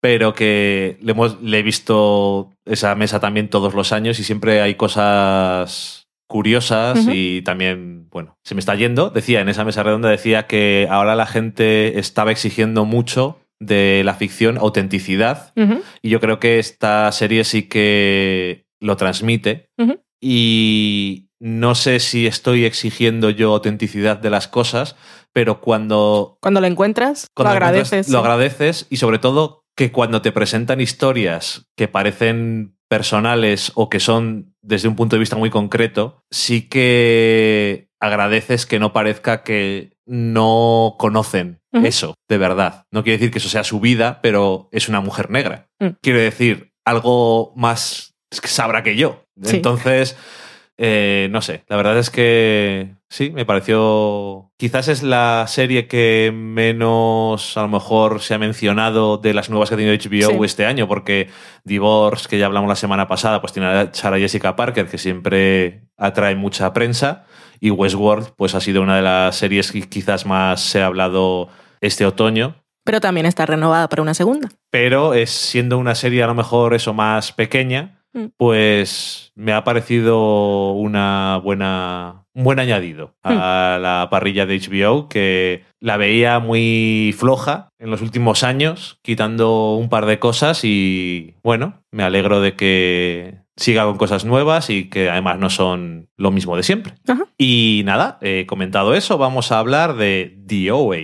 [0.00, 4.62] pero que le, hemos, le he visto esa mesa también todos los años y siempre
[4.62, 5.99] hay cosas
[6.30, 9.10] curiosas y también, bueno, se me está yendo.
[9.10, 14.14] Decía, en esa mesa redonda decía que ahora la gente estaba exigiendo mucho de la
[14.14, 15.52] ficción autenticidad
[16.00, 19.68] y yo creo que esta serie sí que lo transmite.
[20.22, 24.96] Y no sé si estoy exigiendo yo autenticidad de las cosas,
[25.32, 28.12] pero cuando, Cuando lo encuentras, cuando lo encuentras- agradeces.
[28.12, 34.00] lo agradeces y sobre todo que cuando te presentan historias que parecen personales o que
[34.00, 39.92] son desde un punto de vista muy concreto, sí que agradeces que no parezca que
[40.06, 42.86] no conocen eso de verdad.
[42.90, 45.68] No quiere decir que eso sea su vida, pero es una mujer negra.
[45.78, 45.90] Mm.
[46.02, 49.22] Quiero decir, algo más que sabrá que yo.
[49.40, 49.56] Sí.
[49.56, 50.16] Entonces,
[50.76, 54.50] eh, no sé, la verdad es que sí, me pareció...
[54.56, 59.68] Quizás es la serie que menos a lo mejor se ha mencionado de las nuevas
[59.68, 60.44] que ha tenido HBO Sí.
[60.44, 61.28] este año, porque
[61.64, 65.82] Divorce, que ya hablamos la semana pasada, pues tiene a Sarah Jessica Parker, que siempre
[65.98, 67.24] atrae mucha prensa,
[67.60, 71.48] y Westworld, pues ha sido una de las series que quizás más se ha hablado
[71.80, 72.56] este otoño.
[72.84, 74.48] Pero también está renovada para una segunda.
[74.70, 77.99] pero es siendo una serie a lo mejor eso más pequeña.
[78.36, 85.64] Pues me ha parecido una buena, un buen añadido a la parrilla de HBO que
[85.80, 91.82] la veía muy floja en los últimos años, quitando un par de cosas y bueno,
[91.90, 96.56] me alegro de que siga con cosas nuevas y que además no son lo mismo
[96.56, 96.94] de siempre.
[97.06, 97.24] Ajá.
[97.36, 100.96] Y nada, he comentado eso, vamos a hablar de The OA.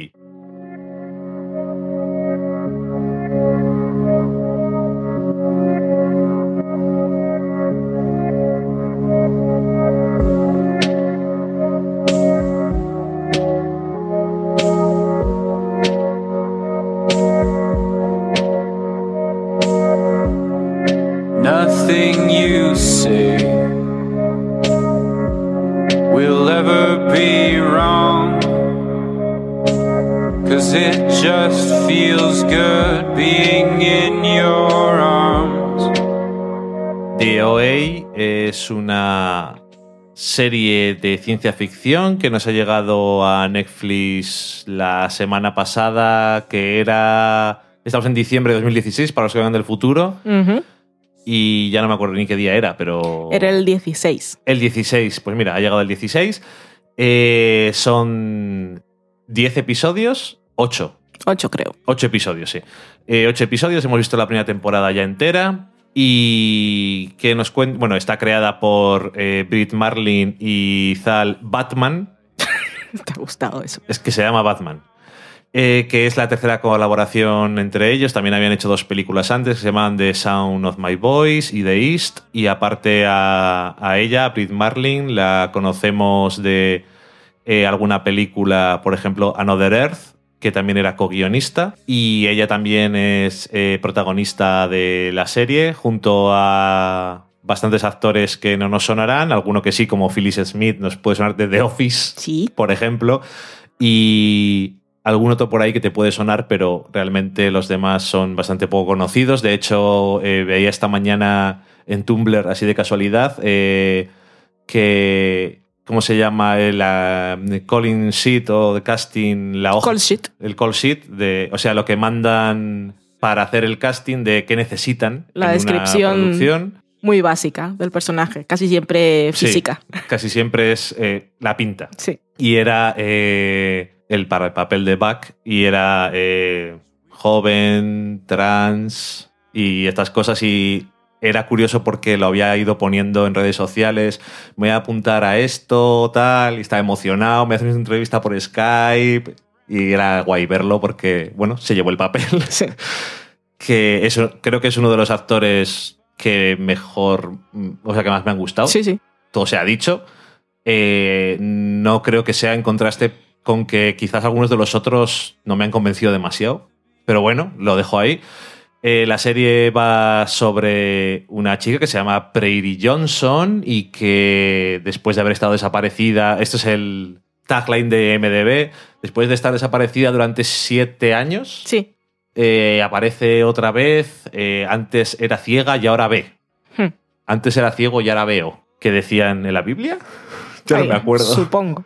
[40.37, 47.62] Serie de ciencia ficción que nos ha llegado a Netflix la semana pasada, que era...
[47.87, 50.16] Estamos en diciembre de 2016, para los que vengan del futuro,
[51.25, 53.31] y ya no me acuerdo ni qué día era, pero...
[53.33, 54.40] Era el 16.
[54.44, 56.42] El 16, pues mira, ha llegado el 16.
[56.99, 58.83] Eh, son
[59.29, 60.99] 10 episodios, 8.
[61.25, 61.75] 8 creo.
[61.87, 62.61] Ocho episodios, sí.
[63.07, 65.70] Eh, ocho episodios, hemos visto la primera temporada ya entera.
[65.98, 67.78] Y que nos cuenta.
[67.78, 72.18] Bueno, está creada por eh, Britt Marlin y Zal Batman.
[72.37, 73.80] Te ha gustado eso.
[73.88, 74.82] Es que se llama Batman.
[75.54, 78.12] Eh, que es la tercera colaboración entre ellos.
[78.12, 81.62] También habían hecho dos películas antes que se llaman The Sound of My Voice y
[81.62, 82.20] The East.
[82.30, 86.85] Y aparte a, a ella, a Britt Marlin, la conocemos de
[87.46, 91.75] eh, alguna película, por ejemplo, Another Earth, que también era co-guionista.
[91.87, 98.68] Y ella también es eh, protagonista de la serie, junto a bastantes actores que no
[98.68, 99.33] nos sonarán.
[99.33, 102.51] Alguno que sí, como Phyllis Smith, nos puede sonar de The Office Sí.
[102.55, 103.22] por ejemplo,
[103.79, 108.66] y algún otro por ahí que te puede sonar, pero realmente los demás son bastante
[108.66, 109.40] poco conocidos.
[109.42, 114.09] De hecho, eh, veía esta mañana en Tumblr, así de casualidad, eh,
[114.66, 115.65] que...
[115.87, 116.59] ¿Cómo se llama?
[116.61, 119.90] El ah, calling sheet o de casting, la hoja.
[119.90, 120.29] Call sheet.
[120.40, 124.57] El call sheet, de, o sea, lo que mandan para hacer el casting de qué
[124.57, 125.27] necesitan.
[125.33, 126.20] La en una descripción.
[126.20, 126.83] producción.
[127.03, 128.44] Muy básica del personaje.
[128.46, 129.81] Casi siempre Sí, física.
[130.09, 131.88] casi siempre es eh, la pinta.
[131.96, 132.18] Sí.
[132.37, 136.77] y era eh, el para el papel de Buck y era eh,
[137.09, 140.88] joven, trans y estas cosas y
[141.20, 144.20] era curioso porque lo había ido poniendo en redes sociales,
[144.57, 148.38] me voy a apuntar a esto, tal, y estaba emocionado, me hacen una entrevista por
[148.40, 149.35] Skype
[149.68, 152.22] y era guay verlo porque, bueno, se llevó el papel.
[152.48, 152.66] Sí.
[153.59, 157.33] que eso creo que es uno de los actores que mejor,
[157.85, 159.00] o sea, que más me han gustado Sí, sí.
[159.31, 160.05] todo se ha dicho.
[160.64, 165.57] Eh, no creo que sea en contraste con que quizás algunos de los otros no
[165.57, 166.68] me han convencido demasiado.
[167.05, 168.20] Pero bueno, lo dejo ahí.
[168.88, 175.16] Eh, la serie va sobre una chica que se llama Prairie Johnson y que después
[175.16, 177.18] de haber estado desaparecida, esto es el
[177.49, 178.70] tagline de MDB,
[179.03, 181.96] después de estar desaparecida durante siete años, Sí.
[182.37, 186.35] eh, aparece otra vez, eh, antes era ciega y ahora ve.
[186.77, 186.92] Hmm.
[187.27, 188.64] Antes era ciego y ahora veo.
[188.79, 189.99] ¿Qué decían en la Biblia?
[190.64, 191.25] Ya no me acuerdo.
[191.25, 191.85] Supongo.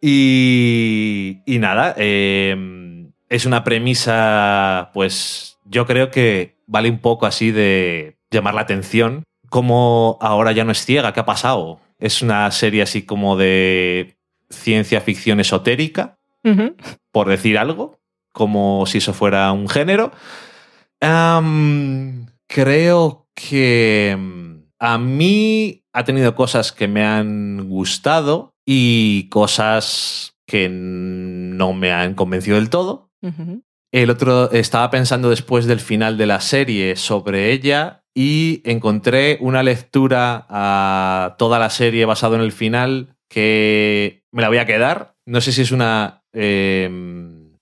[0.00, 8.18] Y, y nada, es una premisa, pues yo creo que vale un poco así de
[8.30, 9.24] llamar la atención.
[9.48, 11.80] Como ahora ya no es ciega, ¿qué ha pasado?
[11.98, 14.16] Es una serie así como de
[14.50, 16.18] ciencia ficción esotérica,
[17.12, 18.00] por decir algo,
[18.32, 20.12] como si eso fuera un género.
[22.52, 30.68] Creo que mm, a mí ha tenido cosas que me han gustado y cosas que
[30.70, 33.10] no me han convencido del todo.
[33.92, 39.62] El otro estaba pensando después del final de la serie sobre ella y encontré una
[39.62, 45.14] lectura a toda la serie basado en el final que me la voy a quedar.
[45.26, 46.88] No sé si es una eh,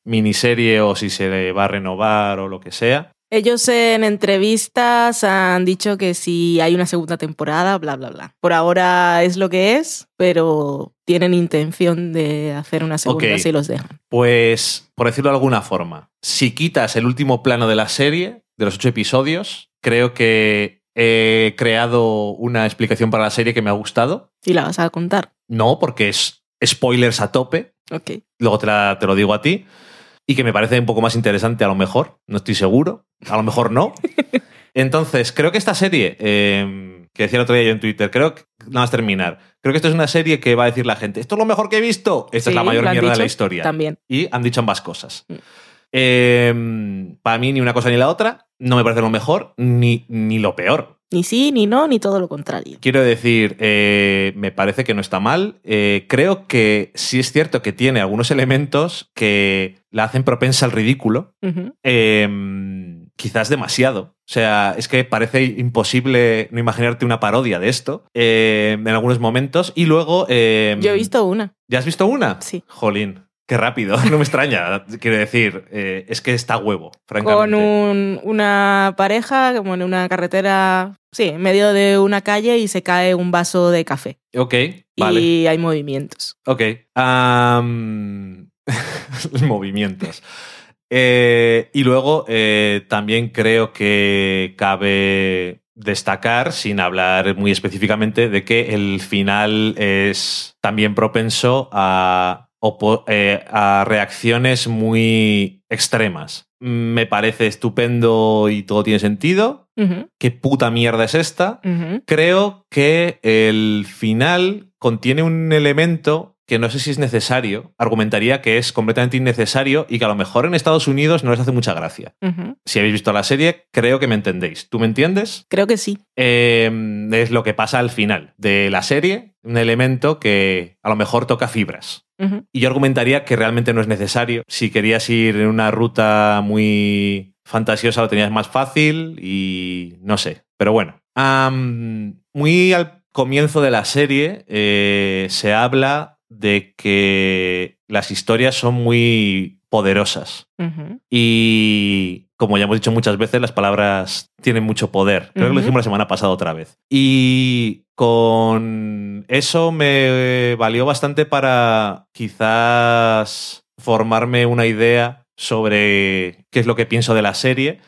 [0.05, 3.11] miniserie o si se va a renovar o lo que sea.
[3.33, 8.35] Ellos en entrevistas han dicho que si hay una segunda temporada, bla, bla, bla.
[8.41, 13.69] Por ahora es lo que es, pero tienen intención de hacer una segunda si los
[13.69, 14.01] dejan.
[14.09, 18.65] Pues, por decirlo de alguna forma, si quitas el último plano de la serie, de
[18.65, 23.75] los ocho episodios, creo que he creado una explicación para la serie que me ha
[23.75, 24.33] gustado.
[24.45, 25.33] Y la vas a contar.
[25.49, 27.75] No, porque es spoilers a tope.
[27.93, 28.11] Ok.
[28.39, 29.67] luego te, la- te lo digo a ti.
[30.31, 33.37] Y que me parece un poco más interesante a lo mejor, no estoy seguro, a
[33.37, 33.93] lo mejor no.
[34.75, 38.37] Entonces, creo que esta serie, eh, que decía el otro día yo en Twitter, creo
[38.37, 40.95] que, nada más terminar, creo que esto es una serie que va a decir la
[40.95, 43.25] gente, esto es lo mejor que he visto, esta es la mayor mierda de la
[43.25, 43.65] historia.
[43.65, 43.99] También.
[44.07, 45.25] Y han dicho ambas cosas.
[45.27, 45.35] Mm.
[45.91, 50.05] Eh, para mí ni una cosa ni la otra, no me parece lo mejor ni,
[50.07, 51.00] ni lo peor.
[51.13, 52.79] Ni sí, ni no, ni todo lo contrario.
[52.81, 55.61] Quiero decir, eh, me parece que no está mal.
[55.65, 60.73] Eh, creo que sí es cierto que tiene algunos elementos que la hacen propensa al
[60.73, 61.35] ridículo.
[61.83, 62.29] Eh,
[63.17, 64.15] quizás demasiado.
[64.21, 69.19] O sea, es que parece imposible no imaginarte una parodia de esto eh, en algunos
[69.19, 69.73] momentos.
[69.75, 70.27] Y luego...
[70.29, 71.55] eh, Yo he visto una.
[71.69, 72.41] ¿Ya has visto una?
[72.41, 72.63] Sí.
[72.69, 73.97] Jolín, qué rápido.
[74.11, 74.85] No me extraña.
[75.01, 77.51] Quiero decir, eh, es que está huevo, francamente.
[77.51, 82.69] Con un- una pareja, como en una carretera, sí, en medio de una calle y
[82.69, 84.21] se cae un vaso de café.
[84.37, 84.55] Ok,
[84.97, 85.21] vale.
[85.21, 86.37] Y hay movimientos.
[86.47, 86.63] Ok.
[89.43, 90.23] movimientos.
[90.93, 98.75] Eh, y luego eh, también creo que cabe destacar, sin hablar muy específicamente, de que
[98.75, 102.50] el final es también propenso a,
[103.07, 106.51] eh, a reacciones muy extremas.
[106.59, 109.69] Me parece estupendo y todo tiene sentido.
[110.19, 111.63] ¿Qué puta mierda es esta?
[112.05, 117.73] Creo que el final contiene un elemento que no sé si es necesario.
[117.79, 121.39] Argumentaría que es completamente innecesario y que a lo mejor en Estados Unidos no les
[121.39, 122.17] hace mucha gracia.
[122.65, 124.69] Si habéis visto la serie, creo que me entendéis.
[124.69, 125.47] ¿Tú me entiendes?
[125.49, 126.01] Creo que sí.
[126.17, 130.97] Eh, es lo que pasa al final de la serie, un elemento que a lo
[130.97, 132.07] mejor toca fibras.
[132.53, 134.43] Y yo argumentaría que realmente no es necesario.
[134.47, 140.45] Si querías ir en una ruta muy fantasiosa, lo tenías más fácil y no sé.
[140.59, 141.01] Pero bueno.
[142.35, 149.61] Muy al comienzo de la serie eh, se habla de que las historias son muy
[149.69, 150.49] poderosas.
[151.11, 155.31] Y como ya hemos dicho muchas veces, las palabras tienen mucho poder.
[155.35, 156.79] Creo que lo dijimos la semana pasada otra vez.
[156.89, 166.77] Y con eso me valió bastante para quizás formarme una idea sobre qué es lo
[166.77, 167.81] que pienso de la serie.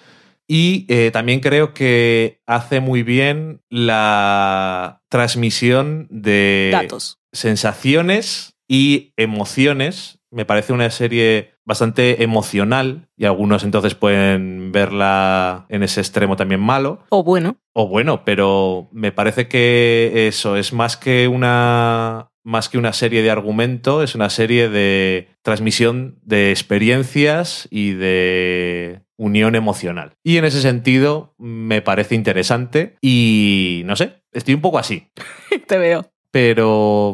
[0.46, 7.20] Y eh, también creo que hace muy bien la transmisión de Datos.
[7.32, 10.18] sensaciones y emociones.
[10.32, 16.60] Me parece una serie bastante emocional y algunos entonces pueden verla en ese extremo también
[16.60, 17.00] malo.
[17.10, 17.58] O bueno.
[17.74, 23.22] O bueno, pero me parece que eso es más que una más que una serie
[23.22, 30.16] de argumento, es una serie de transmisión de experiencias y de unión emocional.
[30.24, 35.10] Y en ese sentido me parece interesante y no sé, estoy un poco así.
[35.68, 36.06] Te veo.
[36.30, 37.12] Pero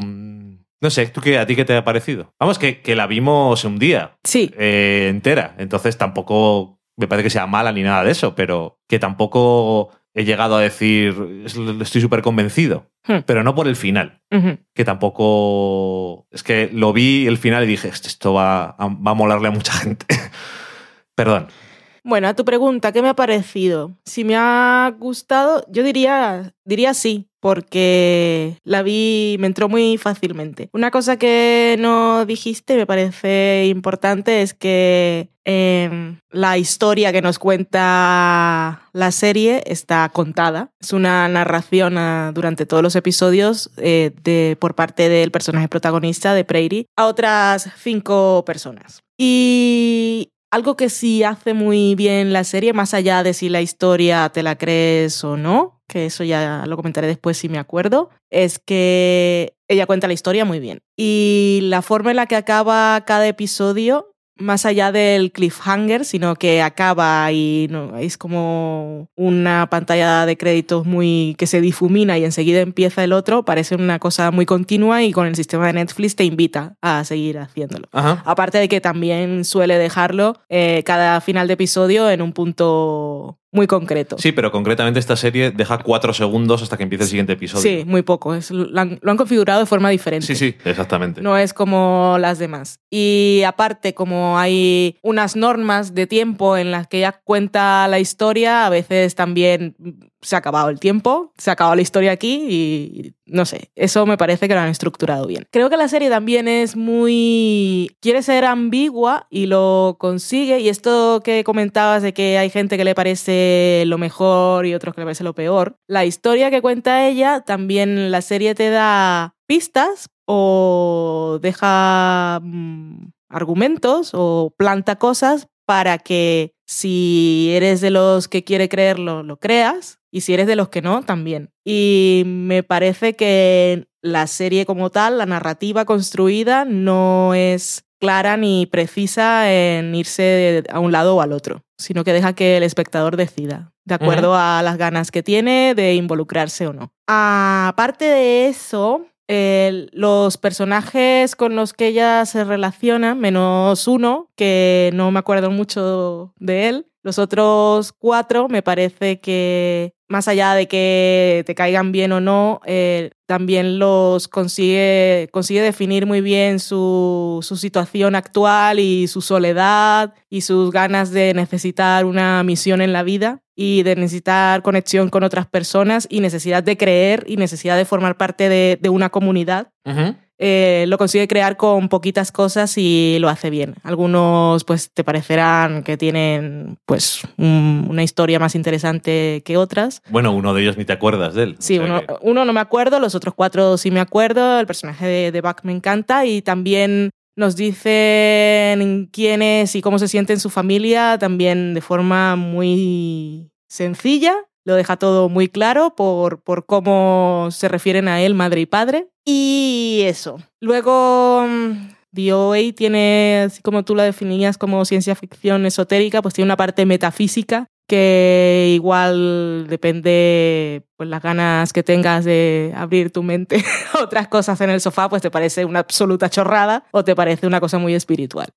[0.81, 2.33] no sé, ¿tú qué, a ti qué te ha parecido?
[2.39, 4.51] Vamos, que, que la vimos un día Sí.
[4.59, 8.99] eh, entera, entonces tampoco me parece que sea mala ni nada de eso, pero que
[8.99, 11.15] tampoco he llegado a decir
[11.45, 13.19] es- estoy súper convencido, Hmm.
[13.25, 14.21] pero no por el final,
[14.75, 19.11] que tampoco es que lo vi el final y dije "Esto- esto va a, va
[19.13, 20.07] a molarle a mucha gente.
[21.15, 21.49] Perdón.
[22.05, 23.97] Bueno, a tu pregunta, ¿qué me ha parecido?
[24.05, 30.69] Si me ha gustado, yo diría, diría sí, porque la vi, me entró muy fácilmente.
[30.73, 37.39] Una cosa que no dijiste, me parece importante, es que em, la historia que nos
[37.39, 40.71] cuenta la serie está contada.
[40.81, 46.35] Es una narración ah, durante todos los episodios eh, de, por parte del personaje protagonista
[46.35, 49.03] de Prairie a otras cinco personas.
[49.17, 54.29] Y algo que sí hace muy bien la serie, más allá de si la historia
[54.31, 58.59] te la crees o no, que eso ya lo comentaré después si me acuerdo, es
[58.59, 60.81] que ella cuenta la historia muy bien.
[60.97, 66.63] Y la forma en la que acaba cada episodio, más allá del cliffhanger, sino que
[66.63, 72.61] acaba y no, es como una pantalla de créditos muy que se difumina y enseguida
[72.61, 76.25] empieza el otro, parece una cosa muy continua y con el sistema de Netflix te
[76.25, 77.89] invita a seguir haciéndolo.
[77.93, 78.23] Ajá.
[78.25, 83.67] Aparte de que también suele dejarlo eh, cada final de episodio en un punto muy
[83.67, 84.17] concreto.
[84.19, 87.63] Sí, pero concretamente esta serie deja cuatro segundos hasta que empiece el siguiente episodio.
[87.63, 88.35] Sí, muy poco.
[88.35, 90.27] Es, lo, han, lo han configurado de forma diferente.
[90.27, 91.23] sí, sí, exactamente.
[91.23, 92.81] No es como las demás.
[92.91, 98.67] Y aparte, como hay unas normas de tiempo en las que ella cuenta la historia,
[98.67, 99.77] a veces también
[100.21, 104.07] se ha acabado el tiempo, se ha acabado la historia aquí y no sé, eso
[104.07, 105.47] me parece que lo han estructurado bien.
[105.51, 107.97] Creo que la serie también es muy...
[108.01, 112.85] quiere ser ambigua y lo consigue y esto que comentabas de que hay gente que
[112.85, 117.07] le parece lo mejor y otros que le parece lo peor, la historia que cuenta
[117.07, 125.99] ella también la serie te da pistas o deja mm, argumentos o planta cosas para
[125.99, 130.69] que si eres de los que quiere creerlo, lo creas, y si eres de los
[130.69, 131.51] que no, también.
[131.65, 138.67] Y me parece que la serie como tal, la narrativa construida, no es clara ni
[138.67, 143.17] precisa en irse a un lado o al otro, sino que deja que el espectador
[143.17, 146.93] decida, de acuerdo a las ganas que tiene de involucrarse o no.
[147.07, 155.11] Aparte de eso, los personajes con los que ella se relaciona, menos uno, que no
[155.11, 161.43] me acuerdo mucho de él, los otros cuatro me parece que, más allá de que
[161.47, 167.57] te caigan bien o no, eh, también los consigue, consigue definir muy bien su, su
[167.57, 173.43] situación actual y su soledad y sus ganas de necesitar una misión en la vida
[173.61, 178.17] y de necesitar conexión con otras personas y necesidad de creer y necesidad de formar
[178.17, 179.73] parte de, de una comunidad.
[180.41, 183.75] Eh, lo consigue crear con poquitas cosas y lo hace bien.
[183.83, 190.01] Algunos pues te parecerán que tienen pues un- una historia más interesante que otras.
[190.11, 191.57] Bueno, uno de ellos ni te acuerdas de él.
[191.59, 194.61] O Sí, sea uno, que- uno no me acuerdo, los otros cuatro sí me acuerdo.
[194.61, 200.01] El personaje de, de Buck me encanta y también nos dicen quién es y cómo
[200.01, 204.35] se siente en su familia, también de forma muy sencilla.
[204.65, 209.09] Lo deja todo muy claro por, por cómo se refieren a él, madre y padre.
[209.25, 210.39] Y eso.
[210.61, 216.49] Luego, mm, DOA tiene, así como tú la definías como ciencia ficción esotérica, pues tiene
[216.49, 223.65] una parte metafísica que igual depende pues las ganas que tengas de abrir tu mente
[223.95, 227.47] a otras cosas en el sofá, pues te parece una absoluta chorrada o te parece
[227.47, 228.49] una cosa muy espiritual.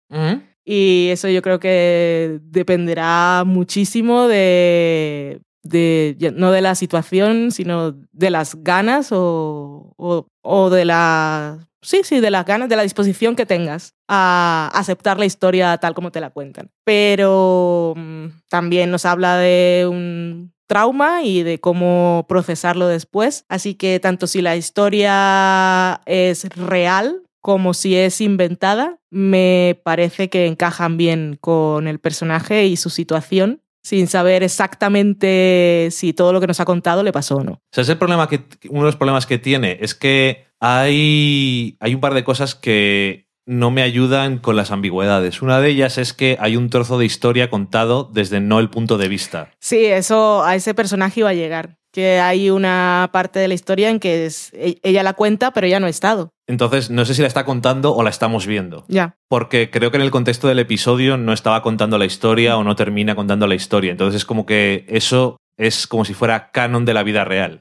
[0.63, 8.29] Y eso yo creo que dependerá muchísimo de, de no de la situación, sino de
[8.29, 11.67] las ganas o, o, o de la...
[11.84, 15.95] Sí, sí, de las ganas, de la disposición que tengas a aceptar la historia tal
[15.95, 16.69] como te la cuentan.
[16.84, 23.45] Pero mm, también nos habla de un trauma y de cómo procesarlo después.
[23.49, 30.45] Así que tanto si la historia es real como si es inventada, me parece que
[30.45, 36.47] encajan bien con el personaje y su situación, sin saber exactamente si todo lo que
[36.47, 37.53] nos ha contado le pasó o no.
[37.53, 41.77] O sea, es el problema que, uno de los problemas que tiene es que hay,
[41.79, 45.41] hay un par de cosas que no me ayudan con las ambigüedades.
[45.41, 48.97] Una de ellas es que hay un trozo de historia contado desde no el punto
[48.97, 49.51] de vista.
[49.59, 51.80] Sí, eso a ese personaje iba a llegar.
[51.93, 55.67] Que hay una parte de la historia en que es, e- ella la cuenta, pero
[55.67, 56.29] ella no ha estado.
[56.47, 58.85] Entonces, no sé si la está contando o la estamos viendo.
[58.87, 59.15] Ya.
[59.29, 62.75] Porque creo que en el contexto del episodio no estaba contando la historia o no
[62.75, 63.91] termina contando la historia.
[63.91, 67.59] Entonces es como que eso es como si fuera canon de la vida real.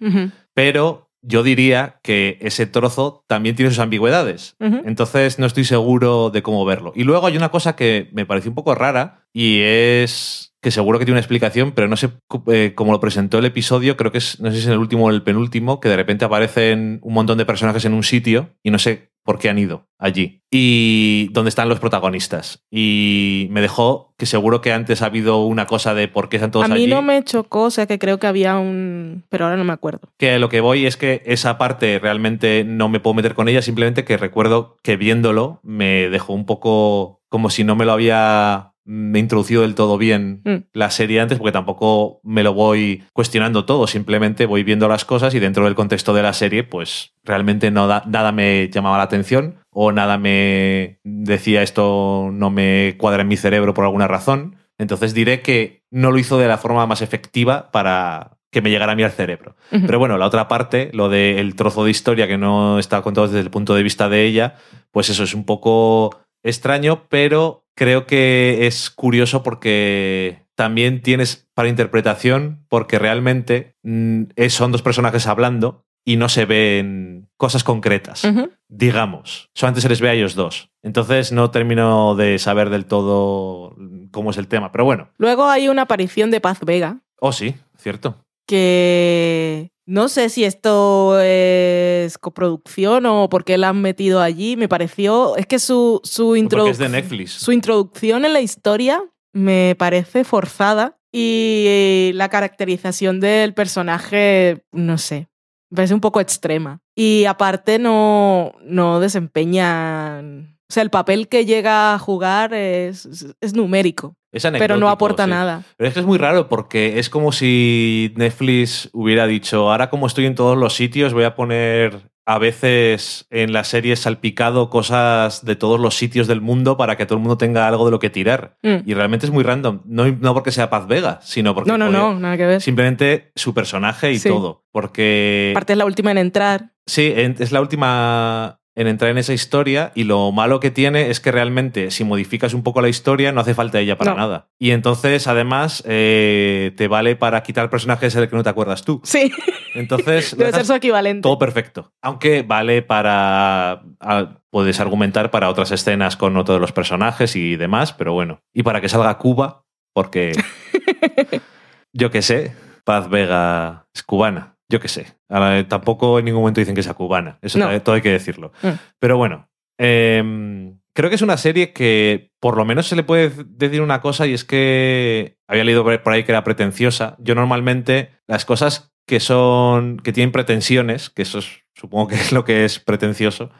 [0.54, 4.56] Pero yo diría que ese trozo también tiene sus ambigüedades.
[4.58, 6.92] Entonces no estoy seguro de cómo verlo.
[6.94, 10.98] Y luego hay una cosa que me pareció un poco rara y es que seguro
[10.98, 12.10] que tiene una explicación, pero no sé
[12.48, 14.78] eh, cómo lo presentó el episodio, creo que es, no sé si es en el
[14.78, 18.50] último o el penúltimo, que de repente aparecen un montón de personajes en un sitio
[18.62, 20.42] y no sé por qué han ido allí.
[20.50, 22.64] Y dónde están los protagonistas.
[22.70, 26.50] Y me dejó que seguro que antes ha habido una cosa de por qué están
[26.50, 26.86] todos A mí allí.
[26.90, 29.24] no me chocó, o sea que creo que había un...
[29.28, 30.00] Pero ahora no me acuerdo.
[30.16, 33.62] Que lo que voy es que esa parte realmente no me puedo meter con ella,
[33.62, 38.69] simplemente que recuerdo que viéndolo me dejó un poco como si no me lo había
[38.90, 40.56] mm, introducido del todo bien Mm.
[40.72, 45.32] la serie antes, porque tampoco me lo voy cuestionando todo, simplemente voy viendo las cosas
[45.34, 49.04] y dentro del contexto de la serie, pues realmente no da- nada me llamaba la
[49.04, 54.56] atención o nada me decía esto no me cuadra en mi cerebro por alguna razón.
[54.78, 58.92] Entonces diré que no lo hizo de la forma más efectiva para que me llegara
[58.92, 59.54] a mí al cerebro.
[59.70, 63.40] Pero bueno, la otra parte, lo del trozo de historia que no está contado desde
[63.40, 64.56] el punto de vista de ella,
[64.90, 71.70] pues eso es un poco extraño, pero creo que es curioso porque también tienes para
[71.70, 78.28] interpretación, porque realmente mm, son dos personajes hablando y no se ven cosas concretas,
[78.68, 79.48] digamos.
[79.54, 80.68] Solamente se les ve a ellos dos.
[80.82, 83.74] Entonces no termino de saber del todo
[84.10, 85.08] cómo es el tema, pero bueno.
[85.16, 88.16] Luego hay una aparición de Paz Vega, Oh, sí, cierto.
[88.46, 94.56] que no sé si esto es coproducción o por qué la han metido allí.
[94.56, 95.36] Me pareció.
[95.36, 96.92] Es que su, su introducción.
[96.92, 97.32] de Netflix.
[97.32, 105.28] Su introducción en la historia me parece forzada y la caracterización del personaje, no sé,
[105.70, 106.80] me parece un poco extrema.
[106.96, 110.20] Y aparte no, no desempeña...
[110.20, 115.24] O sea, el papel que llega a jugar es- es numérico, Es pero no aporta
[115.24, 115.30] sí.
[115.30, 115.62] nada.
[115.76, 120.06] Pero es que es muy raro porque es como si Netflix hubiera dicho, ahora como
[120.06, 125.44] estoy en todos los sitios voy a poner a veces en la serie salpicado cosas
[125.44, 127.98] de todos los sitios del mundo para que todo el mundo tenga algo de lo
[127.98, 128.56] que tirar.
[128.62, 128.76] Mm.
[128.88, 129.80] Y realmente es muy random.
[129.86, 132.60] No, no porque sea Paz Vega, sino porque No, no, no, nada que ver.
[132.60, 134.28] simplemente su personaje y Sí.
[134.28, 134.64] todo.
[134.70, 136.70] Porque Aparte es la última en entrar.
[136.86, 141.20] sí, es la última en entrar en esa historia y lo malo que tiene es
[141.20, 144.16] que realmente si modificas un poco la historia no hace falta ella para No.
[144.16, 144.48] nada.
[144.58, 149.00] Y entonces además eh, te vale para quitar personajes del que no te acuerdas tú.
[149.04, 149.30] Sí,
[149.74, 151.22] Entonces debe ser su equivalente.
[151.22, 151.92] todo perfecto.
[152.02, 153.82] Aunque vale para.
[154.00, 158.40] a- puedes argumentar para otras escenas con otro de los personajes y demás, pero bueno.
[158.52, 160.32] Y para que salga Cuba, porque.
[161.92, 162.54] yo qué sé,
[162.84, 164.49] Paz Vega es cubana.
[164.70, 165.06] Yo qué sé.
[165.28, 167.38] Ahora, tampoco en ningún momento dicen que sea cubana.
[167.42, 167.82] Eso No.
[167.82, 168.52] todo hay que decirlo.
[168.62, 168.68] Mm.
[168.98, 169.48] Pero bueno.
[169.82, 174.00] em, creo que es una serie que por lo menos se le puede decir una
[174.02, 177.16] cosa y es que había leído por por ahí que era pretenciosa.
[177.18, 182.30] Yo normalmente las cosas que son que tienen pretensiones, que eso es- supongo que es
[182.32, 183.50] lo que es pretencioso,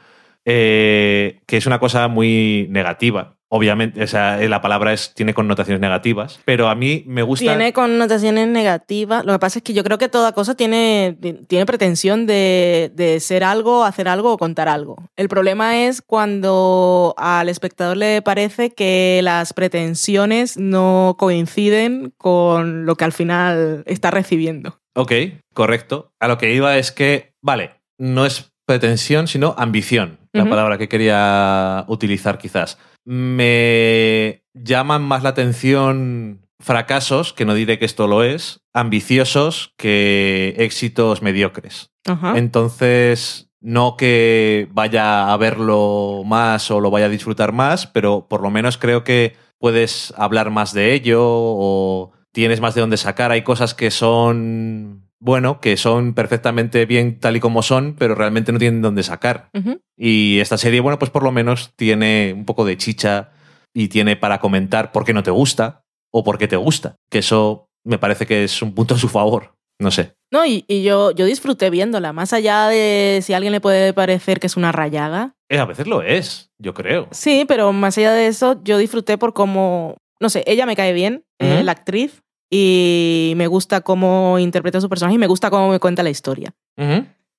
[0.45, 3.37] eh, que es una cosa muy negativa.
[3.53, 7.43] Obviamente, o sea, la palabra es, tiene connotaciones negativas, pero a mí me gusta...
[7.43, 9.25] Tiene connotaciones negativas.
[9.25, 11.17] Lo que pasa es que yo creo que toda cosa tiene,
[11.49, 14.95] tiene pretensión de, de ser algo, hacer algo o contar algo.
[15.17, 22.95] El problema es cuando al espectador le parece que las pretensiones no coinciden con lo
[22.95, 24.79] que al final está recibiendo.
[24.95, 25.11] Ok,
[25.53, 26.13] correcto.
[26.21, 30.87] A lo que iba es que, vale, no es pretensión, sino ambición, la palabra que
[30.87, 32.77] quería utilizar quizás.
[33.13, 40.55] Me llaman más la atención fracasos, que no diré que esto lo es, ambiciosos que
[40.57, 41.91] éxitos mediocres.
[42.05, 42.37] Ajá.
[42.37, 48.41] Entonces, no que vaya a verlo más o lo vaya a disfrutar más, pero por
[48.41, 53.31] lo menos creo que puedes hablar más de ello o tienes más de dónde sacar.
[53.31, 58.51] Hay cosas que son, bueno, que son perfectamente bien tal y como son, pero realmente
[58.51, 59.49] no tienen dónde sacar.
[59.95, 63.29] Y esta serie, bueno, pues por lo menos tiene un poco de chicha
[63.73, 66.95] y tiene para comentar por qué no te gusta o por qué te gusta.
[67.09, 69.53] Que eso me parece que es un punto a su favor.
[69.79, 70.13] No sé.
[70.31, 73.93] No, y, y yo, yo disfruté viéndola, más allá de si a alguien le puede
[73.93, 75.35] parecer que es una rayada.
[75.49, 77.07] Eh, a veces lo es, yo creo.
[77.11, 80.93] Sí, pero más allá de eso, yo disfruté por cómo, no sé, ella me cae
[80.93, 82.21] bien, eh, la actriz,
[82.53, 86.09] y me gusta cómo interpreta a su personaje y me gusta cómo me cuenta la
[86.09, 86.53] historia.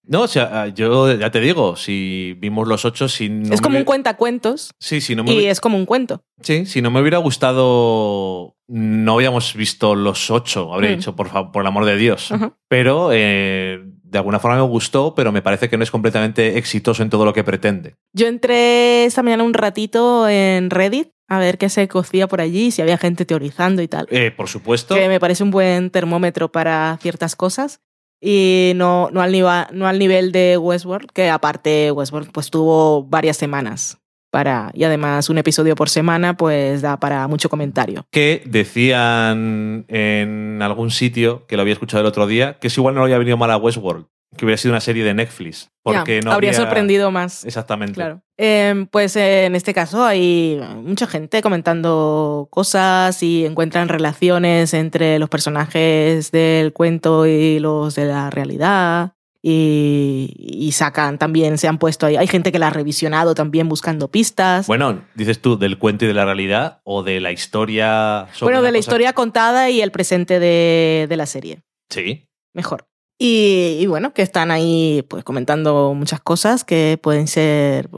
[0.04, 3.64] No, o sea, yo ya te digo, si vimos los ocho, si no es me
[3.64, 6.24] como un hubi- cuentacuentos Sí, si no me y es como un cuento.
[6.40, 10.96] sí, si no me hubiera gustado, no habíamos visto los ocho, habría Mm.
[10.96, 12.32] dicho, por, fa- por el amor de Dios.
[12.68, 17.02] Pero eh, de alguna forma me gustó, pero me parece que no es completamente exitoso
[17.02, 17.94] en todo lo que pretende.
[18.12, 22.70] Yo entré esta mañana un ratito en Reddit a ver qué se cocía por allí,
[22.70, 24.06] si había gente teorizando y tal.
[24.10, 24.94] Eh, por supuesto.
[24.94, 27.80] que me parece un buen termómetro para ciertas cosas
[28.20, 33.02] y no, no, al, niva- no al nivel de Westworld, que aparte Westworld pues tuvo
[33.04, 33.98] varias semanas
[34.30, 38.06] para y además un episodio por semana pues da para mucho comentario.
[38.10, 42.94] que decían en algún sitio, que lo había escuchado el otro día, que es igual
[42.94, 44.06] no le había venido mal a Westworld,
[44.36, 45.70] que hubiera sido una serie de Netflix.
[45.82, 47.44] Porque no habría habría- sorprendido más.
[47.44, 47.94] Exactamente.
[47.94, 48.22] Claro.
[48.36, 55.18] Em, pues eh, en este caso hay mucha gente comentando cosas y encuentran relaciones entre
[55.18, 59.12] los personajes del cuento y los de la realidad.
[59.44, 62.14] Y, y sacan también, se han puesto ahí.
[62.16, 64.68] Hay gente que la ha revisionado también buscando pistas.
[64.68, 68.62] Bueno, dices tú, del cuento y de la realidad o de la historia sobre bueno,
[68.62, 71.62] de la cosa- historia contada y el presente de, de la serie.
[71.90, 72.28] Sí.
[72.54, 72.86] Mejor.
[73.24, 77.88] Y, y bueno, que están ahí pues comentando muchas cosas que pueden ser,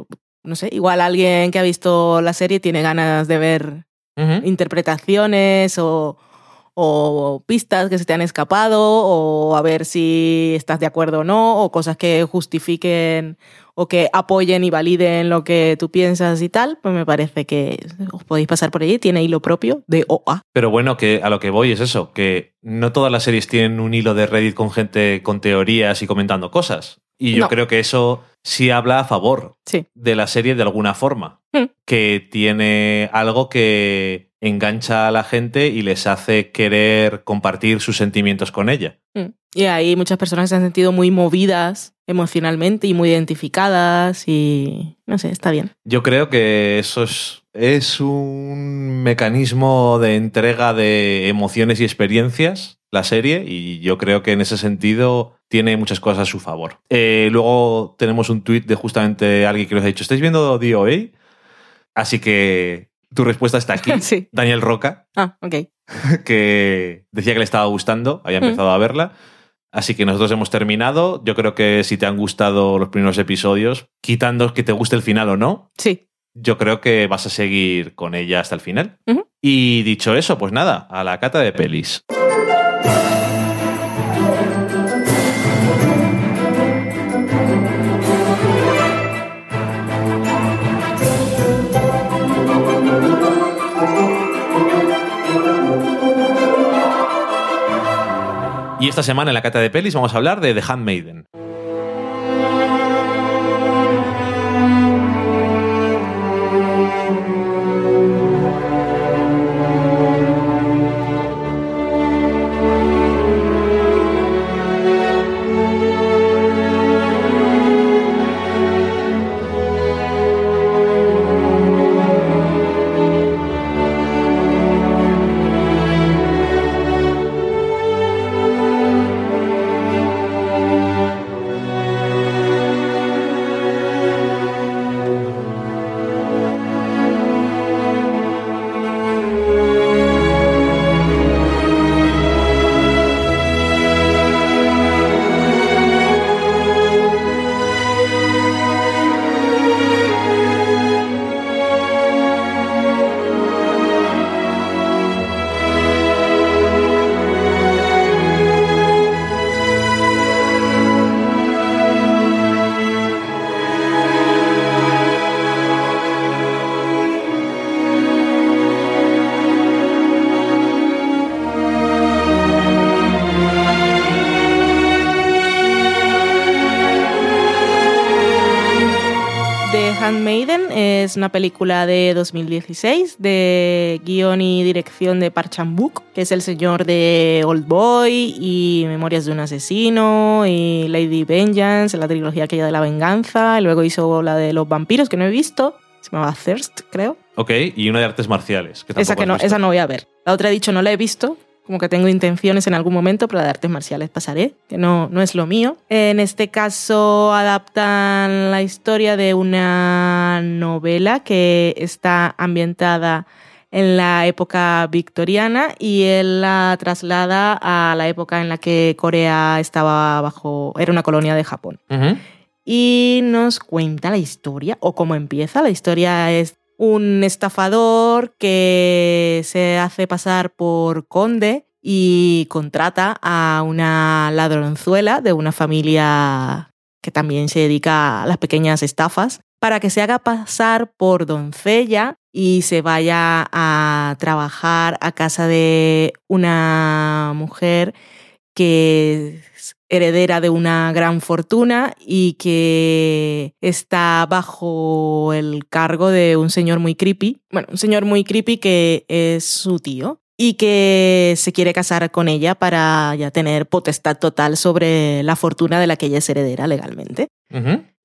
[0.43, 3.87] no sé, igual alguien que ha visto la serie tiene ganas de ver
[4.45, 6.19] interpretaciones o,
[6.75, 11.25] o pistas que se te han escapado o a ver si estás de acuerdo o
[11.25, 13.37] no o cosas que justifiquen
[13.77, 17.85] o que apoyen y validen lo que tú piensas y tal, pues me parece que
[18.13, 20.43] os podéis pasar por allí, tiene hilo propio de OA.
[20.53, 23.81] Pero bueno, que a lo que voy es eso, que no todas las series tienen
[23.81, 27.01] un hilo de Reddit con gente con teorías y comentando cosas.
[27.19, 27.49] Y yo No.
[27.49, 29.87] creo que eso sí habla a favor Sí.
[29.95, 31.41] de la serie de alguna forma.
[31.53, 31.65] Mm.
[31.87, 38.53] Que tiene algo que engancha a la gente y les hace querer compartir sus sentimientos
[38.53, 38.99] con ella.
[39.15, 39.33] Mm.
[39.55, 44.99] Y hay muchas personas que se han sentido muy movidas emocionalmente y muy identificadas y
[45.07, 45.71] no sé, está bien.
[45.85, 53.05] Yo creo que eso es, es un mecanismo de entrega de emociones y experiencias, la
[53.05, 56.81] serie, y yo creo que en ese sentido tiene muchas cosas a su favor.
[56.91, 60.91] Eh, luego tenemos un tuit de justamente alguien que nos ha dicho, ¿estáis viendo DOA?
[61.95, 63.91] Así que tu respuesta está aquí.
[64.01, 64.29] Sí.
[64.33, 65.55] Daniel Roca, Ah, ok.
[66.25, 68.45] que decía que le estaba gustando, había Mm.
[68.45, 69.13] empezado a verla.
[69.73, 71.23] Así que nosotros hemos terminado.
[71.25, 75.03] Yo creo que si te han gustado los primeros episodios, quitando que te guste el
[75.03, 76.09] final o no, Sí.
[76.33, 78.99] yo creo que vas a seguir con ella hasta el final.
[79.43, 82.03] Y dicho eso, pues nada, a la cata de pelis.
[98.85, 101.25] Y esta semana en la cata de pelis vamos a hablar de The Handmaiden.
[181.15, 186.43] Es una película de 2016 de guion y dirección de Park Chan-wook, que es el
[186.43, 192.67] señor de Old Boy y Memorias de un asesino y Lady Vengeance, la trilogía aquella
[192.67, 196.11] de la venganza, y luego hizo la de los vampiros que no he visto, se
[196.11, 197.17] llamaba Thirst, creo.
[197.37, 198.83] Ok, y una de artes marciales.
[198.83, 198.95] Que
[199.25, 200.09] no, esa no voy a ver.
[200.27, 201.37] La otra he dicho no la he visto,
[201.67, 205.09] como que tengo intenciones en algún momento, pero la de artes marciales pasaré, que no,
[205.11, 205.77] no es lo mío.
[205.89, 213.27] En este caso adaptan la historia de una novela que está ambientada
[213.71, 219.59] en la época victoriana y él la traslada a la época en la que Corea
[219.59, 221.81] estaba bajo, era una colonia de Japón
[222.65, 225.63] y nos cuenta la historia o cómo empieza.
[225.63, 234.31] La historia es un estafador que se hace pasar por conde y contrata a una
[234.33, 236.71] ladronzuela de una familia
[237.03, 242.17] que también se dedica a las pequeñas estafas para que se haga pasar por doncella
[242.33, 247.95] y se vaya a trabajar a casa de una mujer
[248.55, 249.43] que
[249.97, 256.95] heredera de una gran fortuna y que está bajo el cargo de un señor muy
[256.95, 262.11] creepy, bueno, un señor muy creepy que es su tío y que se quiere casar
[262.11, 266.29] con ella para ya tener potestad total sobre la fortuna de la que ella es
[266.29, 267.29] heredera legalmente.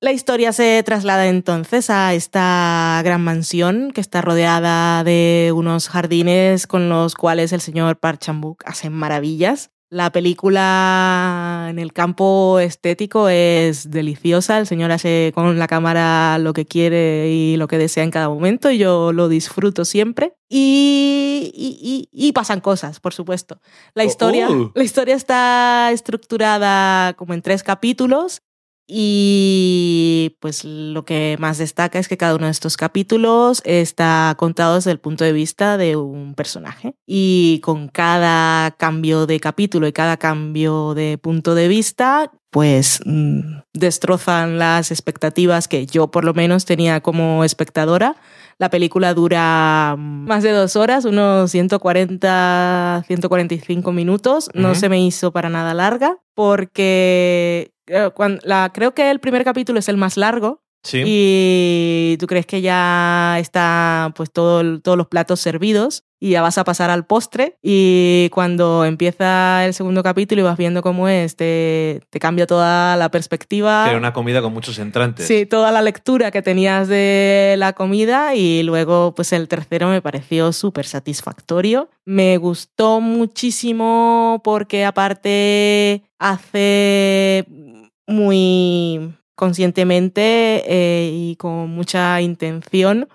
[0.00, 6.68] La historia se traslada entonces a esta gran mansión que está rodeada de unos jardines
[6.68, 9.70] con los cuales el señor Park Chan-wook hace maravillas.
[9.92, 14.58] La película en el campo estético es deliciosa.
[14.60, 18.28] El señor hace con la cámara lo que quiere y lo que desea en cada
[18.28, 20.34] momento y yo lo disfruto siempre.
[20.48, 23.60] Y, y- y- y pasan cosas, por supuesto.
[23.94, 24.70] La Oh, historia, uh.
[24.76, 28.42] la historia está estructurada como en tres capítulos
[28.86, 34.74] y pues lo que más destaca es que cada uno de estos capítulos está contado
[34.74, 36.94] desde el punto de vista de un personaje.
[37.06, 43.60] Y con cada cambio de capítulo y cada cambio de punto de vista, pues mm,
[43.72, 48.16] destrozan las expectativas que yo por lo menos tenía como espectadora.
[48.60, 54.50] La película dura más de dos horas, unos 140, 145 minutos.
[54.52, 54.74] No Ujú.
[54.80, 58.10] se me hizo para nada larga porque eh,
[58.42, 61.02] la, creo que el primer capítulo es el más largo Sí.
[61.06, 66.58] y tú crees que ya está pues todo todos los platos servidos y ya vas
[66.58, 71.34] a pasar al postre y cuando empieza el segundo capítulo y vas viendo cómo es,
[71.34, 73.84] te, te cambia toda la perspectiva.
[73.84, 75.26] Que era una comida con muchos entrantes.
[75.26, 80.02] Sí, toda la lectura que tenías de la comida y luego pues el tercero me
[80.02, 81.88] pareció súper satisfactorio.
[82.04, 87.46] Me gustó muchísimo porque aparte hace
[88.06, 93.08] muy conscientemente eh, y con mucha intención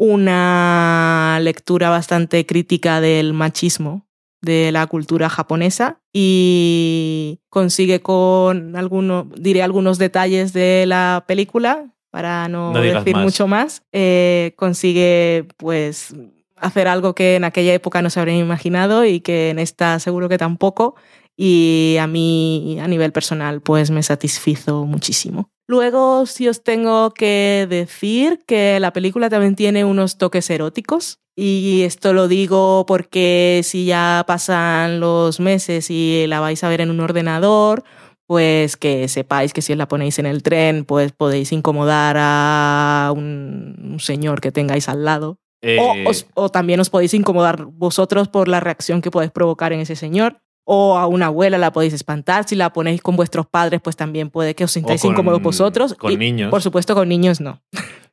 [0.00, 4.06] una lectura bastante crítica del machismo
[4.40, 12.48] de la cultura japonesa y consigue con algunos, diré algunos detalles de la película para
[12.48, 13.24] no, decir más.
[13.24, 16.14] mucho más, eh, consigue pues
[16.56, 20.30] hacer algo que en aquella época no se habrían imaginado y que en esta seguro
[20.30, 20.94] que tampoco
[21.36, 25.50] y a mí a nivel personal pues me satisfizo muchísimo.
[25.70, 31.82] Luego sí os tengo que decir que la película también tiene unos toques eróticos y
[31.82, 36.90] esto lo digo porque si ya pasan los meses y la vais a ver en
[36.90, 37.84] un ordenador,
[38.26, 43.12] pues que sepáis que si os la ponéis en el tren, pues podéis incomodar a
[43.14, 45.38] un, un señor que tengáis al lado.
[45.62, 49.72] Eh, O, os- o también os podéis incomodar vosotros por la reacción que podéis provocar
[49.72, 50.38] en ese señor.
[50.72, 52.46] O a una abuela la podéis espantar.
[52.46, 55.94] Si la ponéis con vuestros padres, pues también puede que os sintáis incómodos vosotros.
[55.94, 56.48] con Y, niños.
[56.48, 57.60] Por supuesto, con niños no.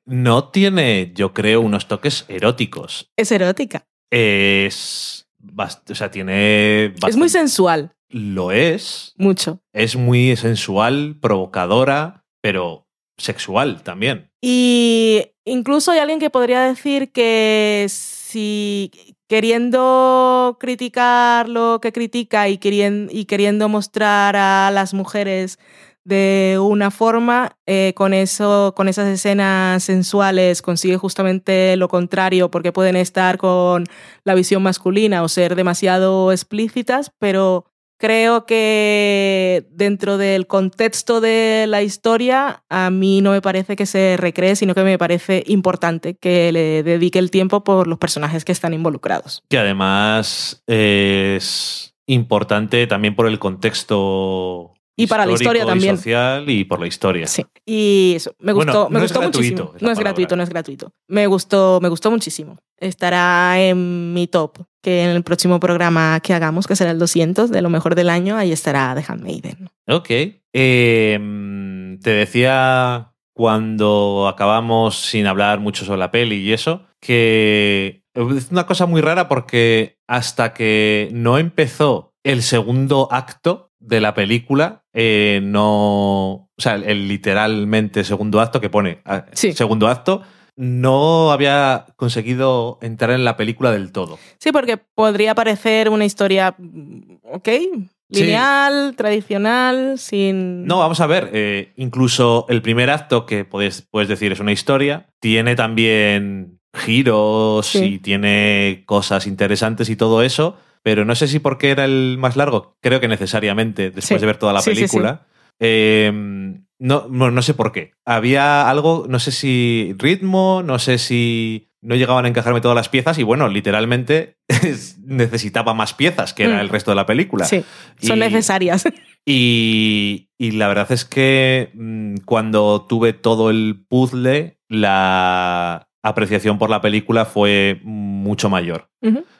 [0.06, 3.12] No tiene, yo creo, unos toques eróticos.
[3.16, 3.86] Es erótica.
[4.10, 5.28] Es.
[5.88, 6.96] O sea, tiene.
[7.08, 7.92] Es muy sensual.
[8.10, 9.14] Lo es.
[9.18, 9.62] Mucho.
[9.72, 12.88] Es muy sensual, provocadora, pero
[13.18, 14.32] sexual también.
[14.42, 18.92] Y incluso hay alguien que podría decir que si
[19.28, 25.60] queriendo criticar lo que critica y queriendo, y queriendo mostrar a las mujeres
[26.08, 32.72] de una forma, eh, con, eso, con esas escenas sensuales consigue justamente lo contrario, porque
[32.72, 33.84] pueden estar con
[34.24, 37.66] la visión masculina o ser demasiado explícitas, pero
[37.98, 44.16] creo que dentro del contexto de la historia, a mí no me parece que se
[44.18, 48.52] recree, sino que me parece importante que le dedique el tiempo por los personajes que
[48.52, 49.44] están involucrados.
[49.50, 54.74] Que además es importante también por el contexto.
[55.00, 55.98] Y para la historia histórico y también.
[55.98, 57.28] social y por la historia.
[57.28, 57.46] Sí.
[57.66, 59.74] Y eso, me Bueno, gustó, me no es gustó gratuito muchísimo.
[59.80, 60.92] No es gratuito, no es gratuito.
[61.08, 62.58] Me gustó, me gustó muchísimo.
[62.80, 67.52] Estará en mi top, que en el próximo programa que hagamos, que será el 200
[67.52, 69.70] de lo mejor del año, ahí estará The Handmaiden.
[69.88, 70.10] Ok.
[70.54, 78.04] Eh, mm, te decía cuando acabamos sin hablar mucho sobre la peli y eso, que
[78.16, 84.16] es una cosa muy rara porque hasta que no empezó el segundo acto de la
[84.16, 86.50] película, eh, no.
[86.58, 89.54] O sea, el literalmente segundo acto que pone ah, Sí.
[89.54, 90.24] segundo acto,
[90.56, 94.18] no había conseguido entrar en la película del todo.
[94.40, 97.48] Sí, porque podría parecer una historia, mm, ok,
[98.10, 100.66] lineal, tradicional, sin...
[100.66, 101.30] No, vamos a ver.
[101.34, 107.68] eh, incluso el primer acto, que puedes, puedes decir es una historia, tiene también giros
[107.68, 107.84] Sí.
[107.84, 110.58] y tiene cosas interesantes y todo eso.
[110.88, 114.18] Pero no sé si porque era el más largo, creo que necesariamente, después Sí.
[114.18, 115.28] de ver toda la Sí, sí, película.
[115.60, 116.14] eh,
[116.80, 117.92] no, no, no sé por qué.
[118.06, 122.88] Había algo, no sé si ritmo, no sé si no llegaban a encajarme todas las
[122.88, 124.38] piezas y bueno, literalmente
[125.04, 126.62] necesitaba más piezas que era Mm.
[126.62, 127.44] el resto de la película.
[127.44, 127.66] Sí,
[128.02, 128.86] son necesarias.
[129.26, 136.70] y, y la verdad es que mm, cuando tuve todo el puzzle, la apreciación por
[136.70, 138.90] la película fue mucho mayor.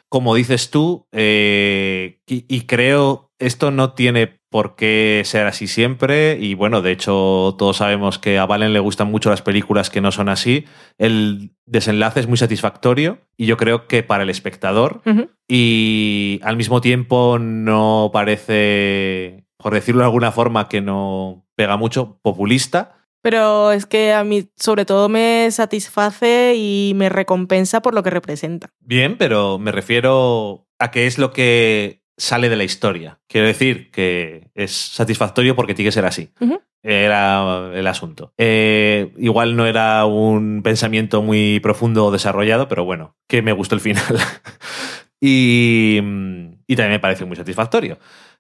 [0.10, 6.38] Como dices tú, eh, y, y creo esto no tiene por qué ser así siempre.
[6.40, 10.02] Y bueno, de hecho, todos sabemos que a Valen le gustan mucho las películas que
[10.02, 10.66] no son así.
[10.98, 15.02] El desenlace es muy satisfactorio y yo creo que para el espectador
[15.48, 22.20] y al mismo tiempo no parece, por decirlo de alguna forma, que no pega mucho,
[22.22, 22.97] populista.
[23.30, 28.10] Pero es que a mí sobre todo me satisface y me recompensa por lo que
[28.10, 28.70] representa.
[28.80, 33.20] Bien, pero me refiero a que es lo que sale de la historia.
[33.28, 36.30] Quiero decir que es satisfactorio porque tiene que ser así.
[36.82, 38.32] Era el asunto.
[38.38, 43.76] Eh, igual no era un pensamiento muy profundo o desarrollado, pero bueno, que me gustó
[43.76, 44.06] el final.
[45.20, 45.98] y,
[46.66, 47.98] y también me parece muy satisfactorio.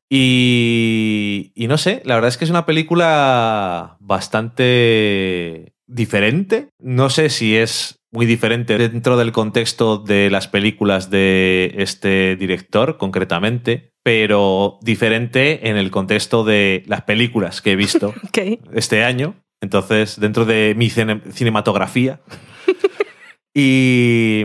[0.09, 6.69] Y, y no sé, la verdad es que es una película bastante diferente.
[6.79, 12.97] No sé si es muy diferente dentro del contexto de las películas de este director,
[12.97, 18.13] concretamente, pero diferente en el contexto de las películas que he visto
[18.73, 19.35] este año.
[19.59, 22.21] Entonces, dentro de mi cine- cinematografía.
[23.53, 24.43] y,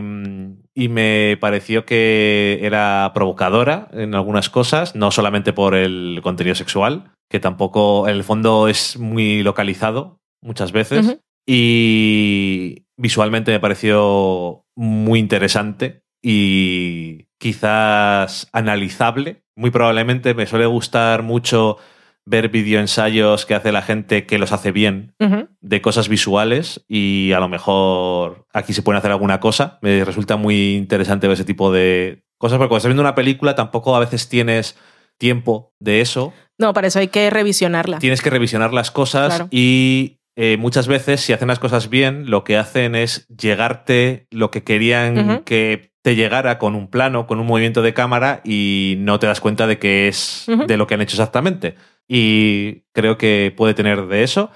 [0.74, 7.12] y me pareció que era provocadora en algunas cosas, no solamente por el contenido sexual,
[7.30, 11.18] que tampoco en el fondo es muy localizado muchas veces.
[11.46, 19.42] Y visualmente me pareció muy interesante y quizás analizable.
[19.56, 21.78] Muy probablemente me suele gustar mucho
[22.24, 25.14] ver videoensayos que hace la gente que los hace bien
[25.60, 29.78] de cosas visuales y a lo mejor aquí se puede hacer alguna cosa.
[29.82, 33.54] Me resulta muy interesante ver ese tipo de cosas, porque cuando estás viendo una película
[33.54, 34.76] tampoco a veces tienes
[35.18, 36.32] tiempo de eso.
[36.58, 37.98] No, para eso hay que revisionarla.
[37.98, 39.48] Tienes que revisionar las cosas Claro.
[39.50, 44.50] y eh, muchas veces, si hacen las cosas bien, lo que hacen es llegarte lo
[44.50, 49.18] que querían que te llegara con un plano, con un movimiento de cámara y no
[49.20, 51.76] te das cuenta de que es de lo que han hecho exactamente.
[52.14, 54.50] Y creo que puede tener de eso.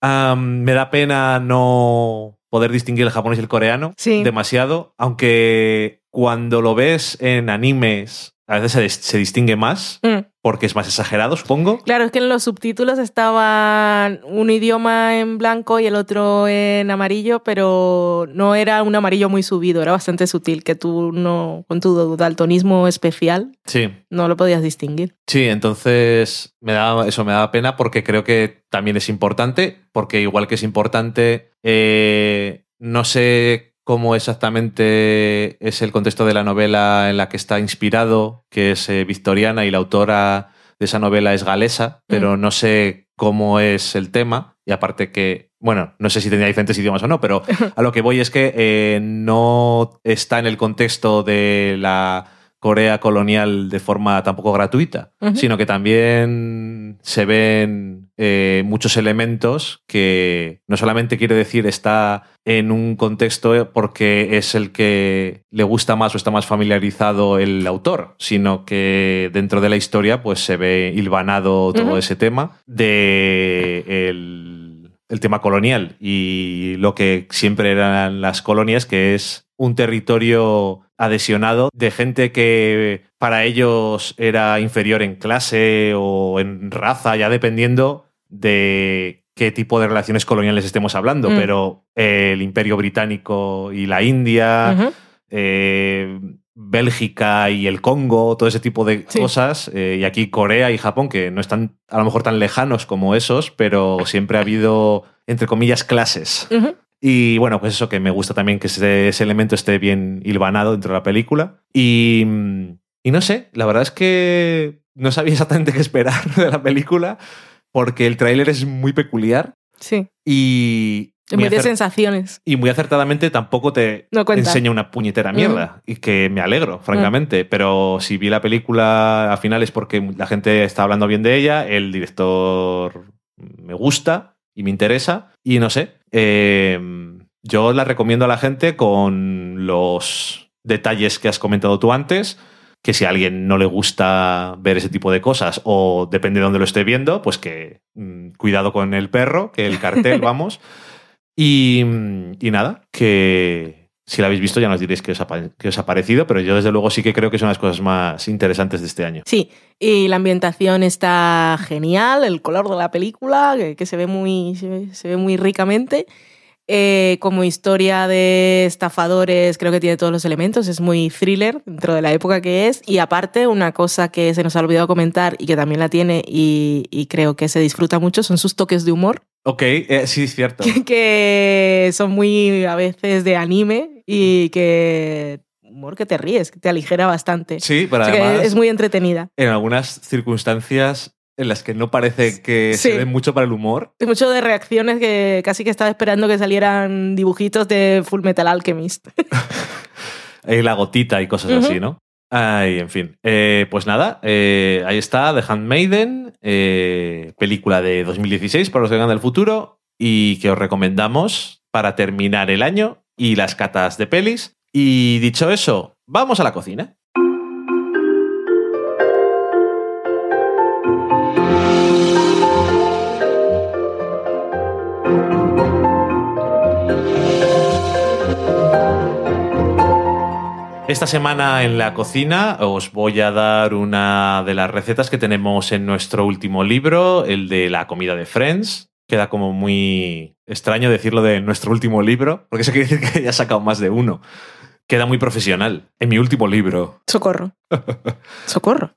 [0.00, 4.24] Am, me da pena no poder distinguir el japonés y el coreano Sí.
[4.24, 10.18] demasiado, aunque cuando lo ves en animes a veces se, se distingue más Mm.
[10.46, 11.80] Porque es más exagerado, supongo.
[11.80, 16.88] Claro, es que en los subtítulos estaban un idioma en blanco y el otro en
[16.88, 21.80] amarillo, pero no era un amarillo muy subido, era bastante sutil, que tú no, con
[21.80, 25.16] tu daltonismo especial, Sí, no lo podías distinguir.
[25.26, 30.20] sí, entonces me da, eso me da pena porque creo que también es importante, porque
[30.20, 37.08] igual que es importante, eh, no sé cómo exactamente es el contexto de la novela
[37.08, 41.34] en la que está inspirado, que es eh, victoriana y la autora de esa novela
[41.34, 44.56] es galesa, pero no sé cómo es el tema.
[44.64, 47.44] Y aparte que, bueno, no sé si tenía diferentes idiomas o no, pero
[47.76, 52.26] a lo que voy es que eh, no está en el contexto de la
[52.58, 60.62] Corea colonial de forma tampoco gratuita, sino que también se ven eh, muchos elementos que
[60.66, 66.14] no solamente quiere decir está en un contexto porque es el que le gusta más
[66.14, 70.92] o está más familiarizado el autor, sino que dentro de la historia pues se ve
[70.96, 78.42] hilvanado todo ese tema de el, el tema colonial y lo que siempre eran las
[78.42, 85.92] colonias, que es un territorio adhesionado de gente que para ellos era inferior en clase
[85.96, 91.36] o en raza, ya dependiendo de qué tipo de relaciones coloniales estemos hablando, Mm.
[91.36, 94.92] pero eh, el imperio británico y la India,
[95.30, 96.18] eh,
[96.54, 99.18] Bélgica y el Congo, todo ese tipo de Sí.
[99.20, 102.86] cosas, eh, y aquí Corea y Japón, que no están a lo mejor tan lejanos
[102.86, 106.48] como esos, pero siempre ha habido, entre comillas, clases.
[106.98, 110.72] Y bueno, pues eso que me gusta también que ese, ese elemento esté bien hilvanado
[110.72, 111.60] dentro de la película.
[111.74, 112.24] Y,
[113.02, 117.18] y no sé, la verdad es que no sabía exactamente qué esperar de la película,
[117.76, 121.12] porque el tráiler es muy peculiar Sí, y...
[121.30, 122.40] muy de sensaciones.
[122.46, 125.82] y muy acertadamente tampoco te No enseña una puñetera mierda.
[125.84, 127.44] Y que me alegro, francamente.
[127.44, 131.36] Pero si vi la película al final es porque la gente está hablando bien de
[131.36, 135.34] ella, el director me gusta y me interesa.
[135.44, 136.80] Y no sé, eh,
[137.42, 142.38] yo la recomiendo a la gente con los detalles que has comentado tú antes.
[142.86, 146.44] Que si a alguien no le gusta ver ese tipo de cosas o depende de
[146.44, 150.60] dónde lo esté viendo, pues que mm, cuidado con el perro, que el cartel, vamos.
[151.34, 151.80] Y,
[152.38, 155.26] y nada, que si la habéis visto ya nos diréis qué os, ha,
[155.58, 157.80] qué os ha parecido, pero yo desde luego sí que creo que son las cosas
[157.80, 159.22] más interesantes de este año.
[159.26, 164.06] Sí, y la ambientación está genial, el color de la película, que, que se, ve
[164.06, 166.06] muy, se, ve, se ve muy ricamente.
[166.68, 171.94] Eh, como historia de estafadores, creo que tiene todos los elementos, es muy thriller dentro
[171.94, 172.82] de la época que es.
[172.86, 176.22] Y aparte, una cosa que se nos ha olvidado comentar y que también la tiene
[176.26, 180.24] y, y creo que se disfruta mucho son sus toques de humor, Ok, eh, sí,
[180.24, 180.64] es cierto.
[180.86, 186.68] que son muy a veces de anime y que humor que te ríes, que te
[186.68, 187.60] aligera bastante.
[187.60, 189.28] Sí, pero O sea además es muy entretenida.
[189.36, 192.90] en algunas circunstancias en las que no parece que Sí.
[192.92, 193.92] se den mucho para el humor.
[194.00, 198.46] Hay mucho de reacciones que casi que estaba esperando que salieran dibujitos de Full Metal
[198.48, 199.08] Alchemist.
[200.44, 201.98] Hay la gotita y cosas así, ¿no?
[202.30, 203.16] Ay, en fin.
[203.22, 208.94] Eh, pues nada, eh, ahí está The Handmaiden, eh, película de 2016 para los que
[208.96, 214.06] vengan del futuro y que os recomendamos para terminar el año y las catas de
[214.06, 214.56] pelis.
[214.72, 216.96] Y dicho eso, vamos a la cocina.
[230.88, 235.72] Esta semana en la cocina os voy a dar una de las recetas que tenemos
[235.72, 238.88] en nuestro último libro, el de la comida de Friends.
[239.08, 243.30] Queda como muy extraño decirlo de nuestro último libro, porque eso quiere decir que ya
[243.30, 244.22] he sacado más de uno.
[244.88, 245.90] Queda muy profesional.
[245.98, 247.02] En mi último libro.
[247.08, 247.52] Socorro.
[248.46, 248.92] Socorro.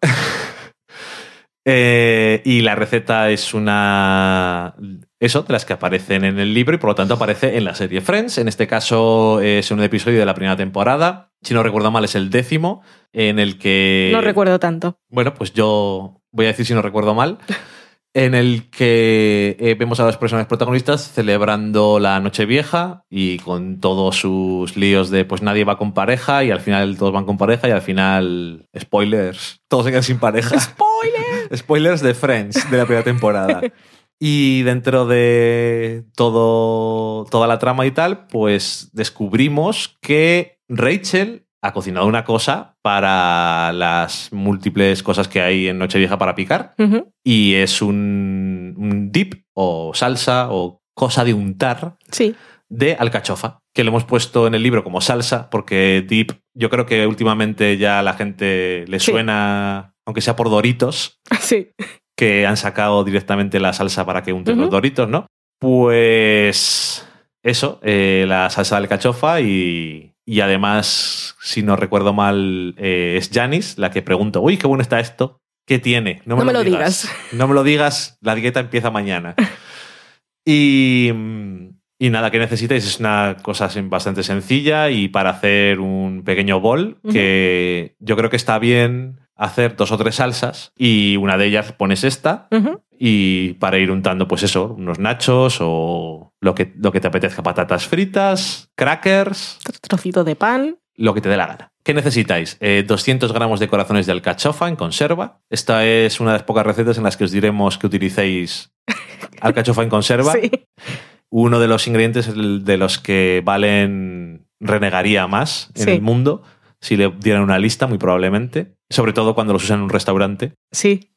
[1.66, 4.76] Eh, y la receta es una.
[5.20, 7.76] Eso, de las que aparecen en el libro y por lo tanto aparece en la
[7.76, 8.38] serie Friends.
[8.38, 11.32] En este caso es un episodio de la primera temporada.
[11.42, 14.10] Si no recuerdo mal, es el décimo, en el que.
[14.14, 14.98] No recuerdo tanto.
[15.10, 17.38] Bueno, pues yo voy a decir si no recuerdo mal.
[18.14, 24.18] en el que eh, vemos a los personajes protagonistas celebrando la Nochevieja y con todos
[24.18, 27.68] sus líos de pues nadie va con pareja y al final todos van con pareja
[27.68, 30.60] y al final, spoilers, todos se quedan sin pareja.
[30.60, 31.58] ¡Spoiler!
[31.58, 33.62] Spoilers de Friends de la primera temporada.
[34.20, 42.06] Y dentro de todo, toda la trama y tal, pues descubrimos que Rachel ha cocinado
[42.08, 46.74] una cosa para las múltiples cosas que hay en Nochevieja para picar.
[47.24, 52.36] Y es un, un dip o salsa o cosa de untar Sí.
[52.70, 56.86] de alcachofa, que lo hemos puesto en el libro como salsa, porque dip yo creo
[56.86, 59.12] que últimamente ya a la gente le Sí.
[59.12, 61.70] suena, aunque sea por Doritos, Sí.
[62.20, 65.28] Que han sacado directamente la salsa para que unten los Doritos, ¿no?
[65.58, 67.08] Pues
[67.44, 73.30] eso, eh, la salsa de alcachofa y, y además, si no recuerdo mal, eh, es
[73.34, 76.22] Janis la que pregunta, uy, qué bueno está esto, ¿qué tiene?
[76.26, 77.10] No me lo digas.
[77.32, 79.36] No me lo digas, la dieta empieza mañana.
[80.46, 81.12] Y,
[82.00, 86.98] y nada, que necesitáis es una cosa bastante sencilla y para hacer un pequeño bol
[87.12, 91.72] que yo creo que está bien hacer dos o tres salsas y una de ellas
[91.72, 92.48] pones esta
[93.00, 97.42] y para ir untando pues eso, unos nachos o lo que, lo que te apetezca,
[97.42, 100.78] patatas fritas, crackers, tro- Trocito de pan.
[100.96, 101.72] lo que te dé la gana.
[101.84, 102.58] ¿Qué necesitáis?
[102.60, 105.40] Eh, 200 gramos de corazones de alcachofa en conserva.
[105.50, 108.74] Esta es una de las pocas recetas en las que os diremos que utilicéis
[109.42, 110.34] alcachofa en conserva.
[110.34, 110.52] Sí.
[111.32, 115.92] Uno de los ingredientes de los que Valen renegaría más en Sí.
[115.92, 116.44] el mundo
[116.82, 118.76] si le dieran una lista, muy probablemente.
[118.90, 120.54] Sobre todo cuando los usan en un restaurante.
[120.72, 121.12] Sí.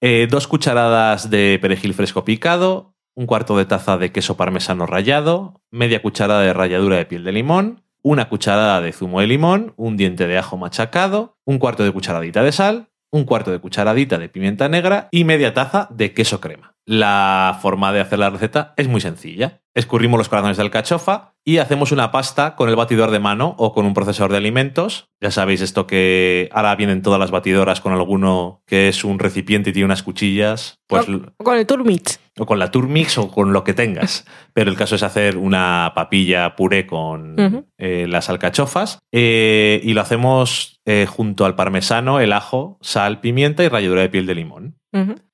[0.00, 5.60] Eh, dos cucharadas de perejil fresco picado, un cuarto de taza de queso parmesano rallado,
[5.72, 9.96] media cucharada de ralladura de piel de limón, una cucharada de zumo de limón, un
[9.96, 14.28] diente de ajo machacado, un cuarto de cucharadita de sal, un cuarto de cucharadita de
[14.28, 16.76] pimienta negra y media taza de queso crema.
[16.84, 19.62] La forma de hacer la receta es muy sencilla.
[19.78, 23.72] Escurrimos los corazones de alcachofa y hacemos una pasta con el batidor de mano o
[23.72, 25.06] con un procesador de alimentos.
[25.22, 29.70] Ya sabéis esto que ahora vienen todas las batidoras con alguno que es un recipiente
[29.70, 32.18] y tiene unas cuchillas, pues O- con el Turmix.
[32.40, 34.26] o con la Turmix o con lo que tengas.
[34.52, 37.36] Pero el caso es hacer una papilla puré con
[37.78, 43.62] eh, las alcachofas eh, y lo hacemos eh, junto al parmesano, el ajo, sal, pimienta
[43.62, 44.74] y ralladura de piel de limón.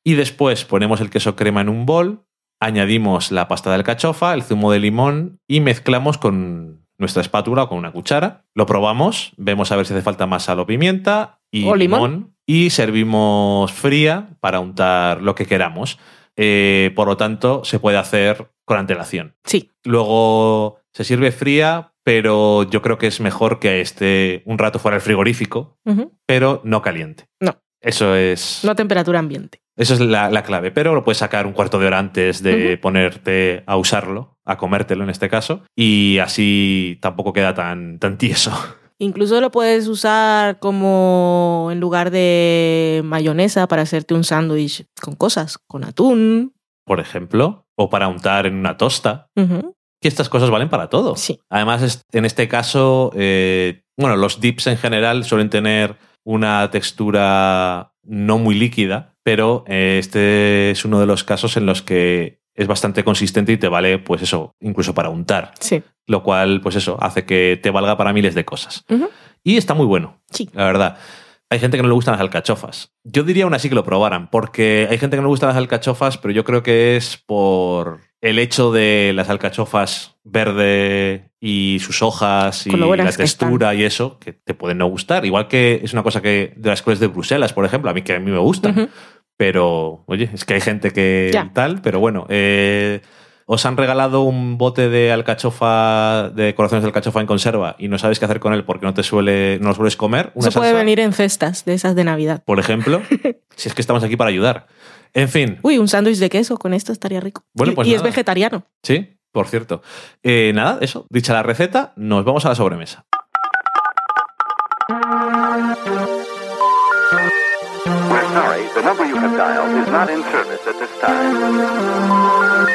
[0.05, 2.25] Y después ponemos el queso crema en un bol,
[2.65, 7.69] añadimos la pasta de alcachofa, el zumo de limón y mezclamos con nuestra espátula o
[7.69, 8.45] con una cuchara.
[8.55, 12.35] Lo probamos, vemos a ver si hace falta más sal o pimienta y O limón.
[12.47, 15.99] y servimos fría para untar lo que queramos.
[16.37, 19.35] Eh, por lo tanto, se puede hacer con antelación.
[19.45, 19.71] Sí.
[19.85, 24.97] Luego se sirve fría, pero yo creo que es mejor que esté un rato fuera
[24.97, 25.79] del frigorífico,
[26.27, 27.27] pero no caliente.
[27.41, 27.57] No.
[27.85, 28.61] Eso es.
[28.65, 29.61] No a temperatura ambiente.
[29.77, 32.79] Eso es la, la clave, pero lo puedes sacar un cuarto de hora antes de
[32.79, 38.53] ponerte a usarlo, a comértelo en este caso, y así tampoco queda tan, tan tieso.
[38.99, 45.59] Incluso lo puedes usar como en lugar de mayonesa para hacerte un sándwich con cosas,
[45.67, 46.55] con atún.
[46.87, 51.17] Por ejemplo, o para untar en una tosta, que estas cosas valen para todo.
[51.17, 51.41] Sí.
[51.51, 58.39] Además, en este caso, eh, bueno, los dips en general suelen tener una textura no
[58.39, 63.03] muy líquida, pero eh, este es uno de los casos en los que es bastante
[63.05, 65.53] consistente y te vale, pues eso, incluso para untar.
[65.61, 65.83] Sí.
[66.07, 68.85] lo cual, pues eso, hace que te valga para miles de cosas.
[69.43, 70.51] Y está muy bueno, Sí.
[70.53, 70.99] la verdad.
[71.55, 72.93] Hay gente que no le gustan las alcachofas.
[73.05, 75.57] Yo diría aún así que lo probaran, porque hay gente que no le gustan las
[75.57, 82.03] alcachofas, pero yo creo que es por el hecho de las alcachofas verde y sus
[82.03, 85.25] hojas y la textura y eso, que te pueden no gustar.
[85.25, 88.03] Igual que es una cosa que de las cosas de Bruselas, por ejemplo, a mí
[88.03, 88.73] que a mí me gustan.
[88.79, 88.89] Ujú.
[89.37, 91.51] Pero, oye, es que hay gente que Ya.
[91.53, 93.01] tal, pero bueno, eh,
[93.47, 97.99] os han regalado un bote de alcachofa, de corazones de alcachofa en conserva y no
[97.99, 100.31] sabes qué hacer con él porque no te suele, no lo sueles comer.
[100.35, 102.43] Una Eso puede salsa, venir en cestas de esas de Navidad.
[102.45, 103.03] por ejemplo,
[103.57, 104.67] si es que estamos aquí para ayudar.
[105.13, 107.45] En fin, Uy, un sándwich de queso con esto estaría rico.
[107.53, 108.09] Bueno, y pues y es nada.
[108.11, 108.67] vegetariano.
[108.83, 109.83] sí, por cierto.
[110.23, 113.05] Eh, nada, eso, dicha la receta, nos vamos a la sobremesa.
[118.11, 122.69] We're sorry, the number you have dialed is not in service at this time.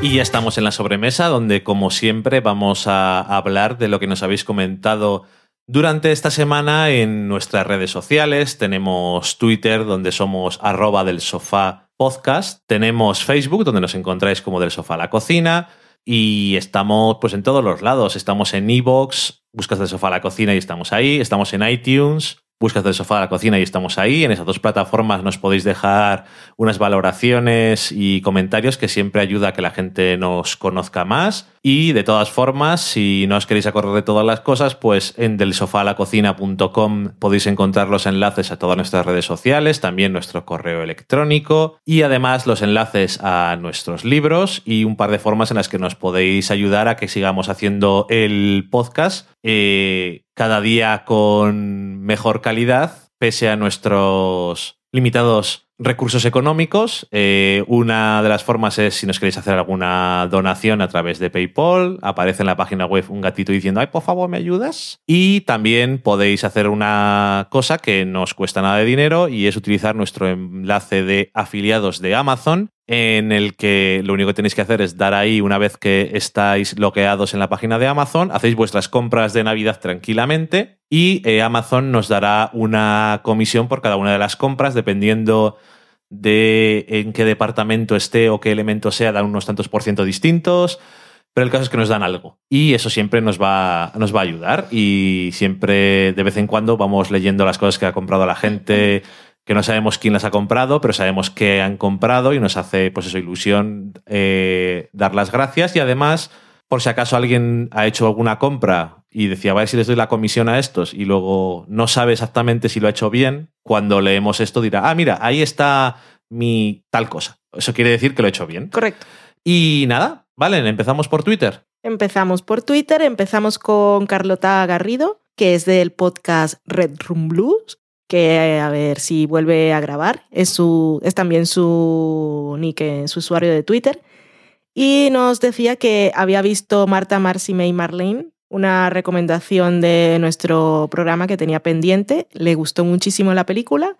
[0.00, 4.06] Y ya estamos en la sobremesa, donde como siempre vamos a hablar de lo que
[4.06, 5.24] nos habéis comentado
[5.68, 8.58] durante esta semana en nuestras redes sociales.
[8.58, 12.64] Tenemos Twitter, donde somos arroba del sofá podcast.
[12.66, 15.68] Tenemos Facebook, donde nos encontráis como del sofá a la cocina.
[16.04, 18.16] Y estamos pues en todos los lados.
[18.16, 21.20] Estamos en Evox, buscas del sofá a la cocina y estamos ahí.
[21.20, 24.24] Estamos en iTunes, buscas del sofá a la cocina y estamos ahí.
[24.24, 26.24] En esas dos plataformas nos podéis dejar
[26.56, 31.50] unas valoraciones y comentarios que siempre ayuda a que la gente nos conozca más.
[31.70, 35.36] Y de todas formas, si no os queréis acordar de todas las cosas, pues en
[35.36, 42.00] delsofalacocina.com podéis encontrar los enlaces a todas nuestras redes sociales, también nuestro correo electrónico y
[42.00, 45.94] además los enlaces a nuestros libros y un par de formas en las que nos
[45.94, 53.50] podéis ayudar a que sigamos haciendo el podcast eh, cada día con mejor calidad, pese
[53.50, 57.06] a nuestros limitados recursos económicos.
[57.10, 61.30] Eh, una de las formas es si nos queréis hacer alguna donación a través de
[61.30, 61.98] PayPal.
[62.02, 65.00] Aparece en la página web un gatito diciendo, ay, por favor, ¿me ayudas?
[65.06, 69.56] Y también podéis hacer una cosa que no os cuesta nada de dinero y es
[69.56, 74.62] utilizar nuestro enlace de afiliados de Amazon en el que lo único que tenéis que
[74.62, 78.56] hacer es dar ahí una vez que estáis logueados en la página de Amazon, hacéis
[78.56, 84.12] vuestras compras de Navidad tranquilamente y eh, Amazon nos dará una comisión por cada una
[84.12, 85.58] de las compras dependiendo
[86.10, 90.78] de en qué departamento esté o qué elemento sea, dan unos tantos por ciento distintos.
[91.34, 92.40] Pero el caso es que nos dan algo.
[92.48, 94.66] Y eso siempre nos va, nos va a ayudar.
[94.72, 99.02] Y siempre, de vez en cuando, vamos leyendo las cosas que ha comprado la gente,
[99.44, 102.90] que no sabemos quién las ha comprado, pero sabemos que han comprado y nos hace,
[102.90, 105.76] pues eso, ilusión eh, dar las gracias.
[105.76, 106.30] Y además,
[106.66, 110.08] por si acaso alguien ha hecho alguna compra y decía, ver si les doy la
[110.08, 114.40] comisión a estos y luego no sabe exactamente si lo ha hecho bien, cuando leemos
[114.40, 115.96] esto dirá, ah, mira, ahí está
[116.28, 117.40] mi tal cosa.
[117.52, 118.68] Eso quiere decir que lo he hecho bien.
[118.68, 119.06] Correcto.
[119.44, 121.64] Y nada, vale, empezamos por Twitter.
[121.82, 127.78] Empezamos por Twitter, empezamos con Carlota Garrido, que es del podcast Red Room Blues,
[128.08, 130.26] que a ver si vuelve a grabar.
[130.30, 134.02] Es, su, es también su nick, eh, su usuario de Twitter.
[134.74, 141.26] Y nos decía que había visto Marta, Marcy, May, Marlene, una recomendación de nuestro programa
[141.26, 142.28] que tenía pendiente.
[142.32, 143.96] Le gustó muchísimo la película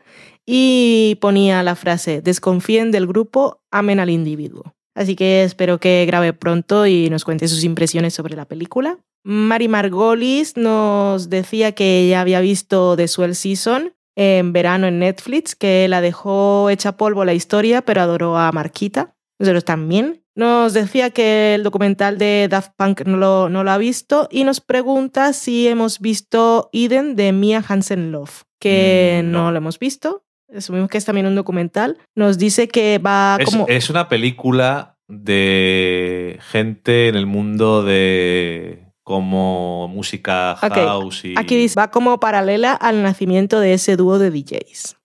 [0.47, 4.75] y ponía la frase, desconfíen del grupo, amen al individuo.
[4.95, 8.99] Así que espero que grabe pronto y nos cuente sus impresiones sobre la película.
[9.25, 15.55] Mari Margolis nos decía que ella había visto The Swell Season en verano en Netflix,
[15.55, 19.15] que la dejó hecha polvo la historia, pero adoró a Marquita.
[19.39, 20.25] Nosotros también.
[20.39, 24.45] Nos decía que el documental de Daft Punk no lo, no lo ha visto y
[24.45, 29.43] nos pregunta si hemos visto Eden de Mia Hansen Love, que Mm, no.
[29.45, 29.51] no.
[29.51, 30.23] lo hemos visto.
[30.57, 31.99] Asumimos que es también un documental.
[32.15, 33.67] Nos dice que va Es, como...
[33.69, 41.35] es una película de gente en el mundo de como música house y...
[41.37, 44.99] Aquí dice, va como paralela al nacimiento de ese dúo de DJs.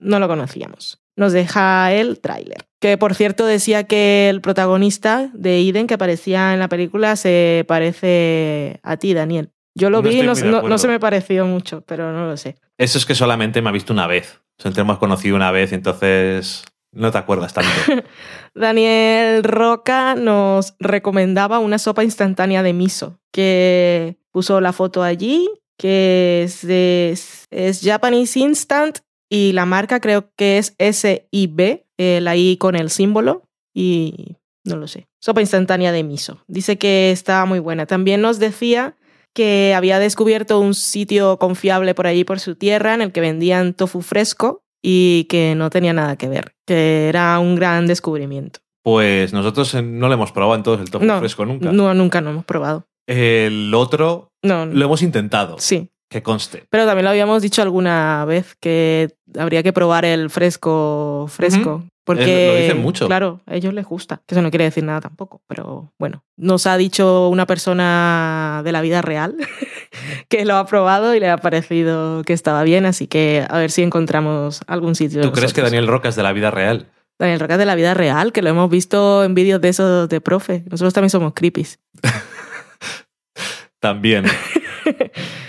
[0.00, 1.00] No lo conocíamos.
[1.16, 2.66] Nos deja el tráiler.
[2.86, 7.64] Que por cierto decía que el protagonista de Eden que aparecía en la película se
[7.66, 9.50] parece a ti, Daniel.
[9.74, 10.36] Yo lo No vi y no,
[10.78, 12.54] se me pareció mucho, pero no lo sé.
[12.78, 14.40] Eso es que solamente me ha visto una vez.
[14.56, 17.70] O sea, te hemos conocido una vez, entonces no te acuerdas tanto.
[18.54, 26.42] Daniel Roca nos recomendaba una sopa instantánea de miso, que puso la foto allí, que
[26.44, 27.18] es, de-
[27.50, 33.44] es Japanese Instant y la marca creo que es SIB, la I con el símbolo
[33.74, 35.06] y no lo sé.
[35.20, 36.38] Sopa instantánea de miso.
[36.48, 37.86] Dice que está muy buena.
[37.86, 38.96] También nos decía
[39.32, 43.74] que había descubierto un sitio confiable por allí por su tierra en el que vendían
[43.74, 48.60] tofu fresco y que no tenía nada que ver, que era un gran descubrimiento.
[48.82, 51.70] Pues nosotros eh, no lo hemos probado entonces el tofu no, fresco nunca.
[51.72, 52.86] No, nunca no hemos probado.
[53.06, 55.90] El otro No, lo hemos intentado, sí.
[56.08, 56.64] Que conste.
[56.70, 61.84] Pero también lo habíamos dicho alguna vez que habría que probar el fresco fresco.
[62.04, 63.06] Porque, Eh, lo dicen mucho.
[63.08, 64.22] Claro, a ellos les gusta.
[64.26, 65.42] Que eso no quiere decir nada tampoco.
[65.48, 69.34] Pero bueno, nos ha dicho una persona de la vida real
[70.28, 72.86] que lo ha probado y le ha parecido que estaba bien.
[72.86, 75.20] Así que a ver si encontramos algún sitio.
[75.20, 75.62] ¿Tú crees que.
[75.62, 76.86] Daniel Roca es de la vida real?
[77.18, 80.08] Daniel Roca es de la vida real, que lo hemos visto en vídeos de esos
[80.08, 80.62] de profe.
[80.70, 81.80] Nosotros también somos creepies.
[83.80, 84.24] También.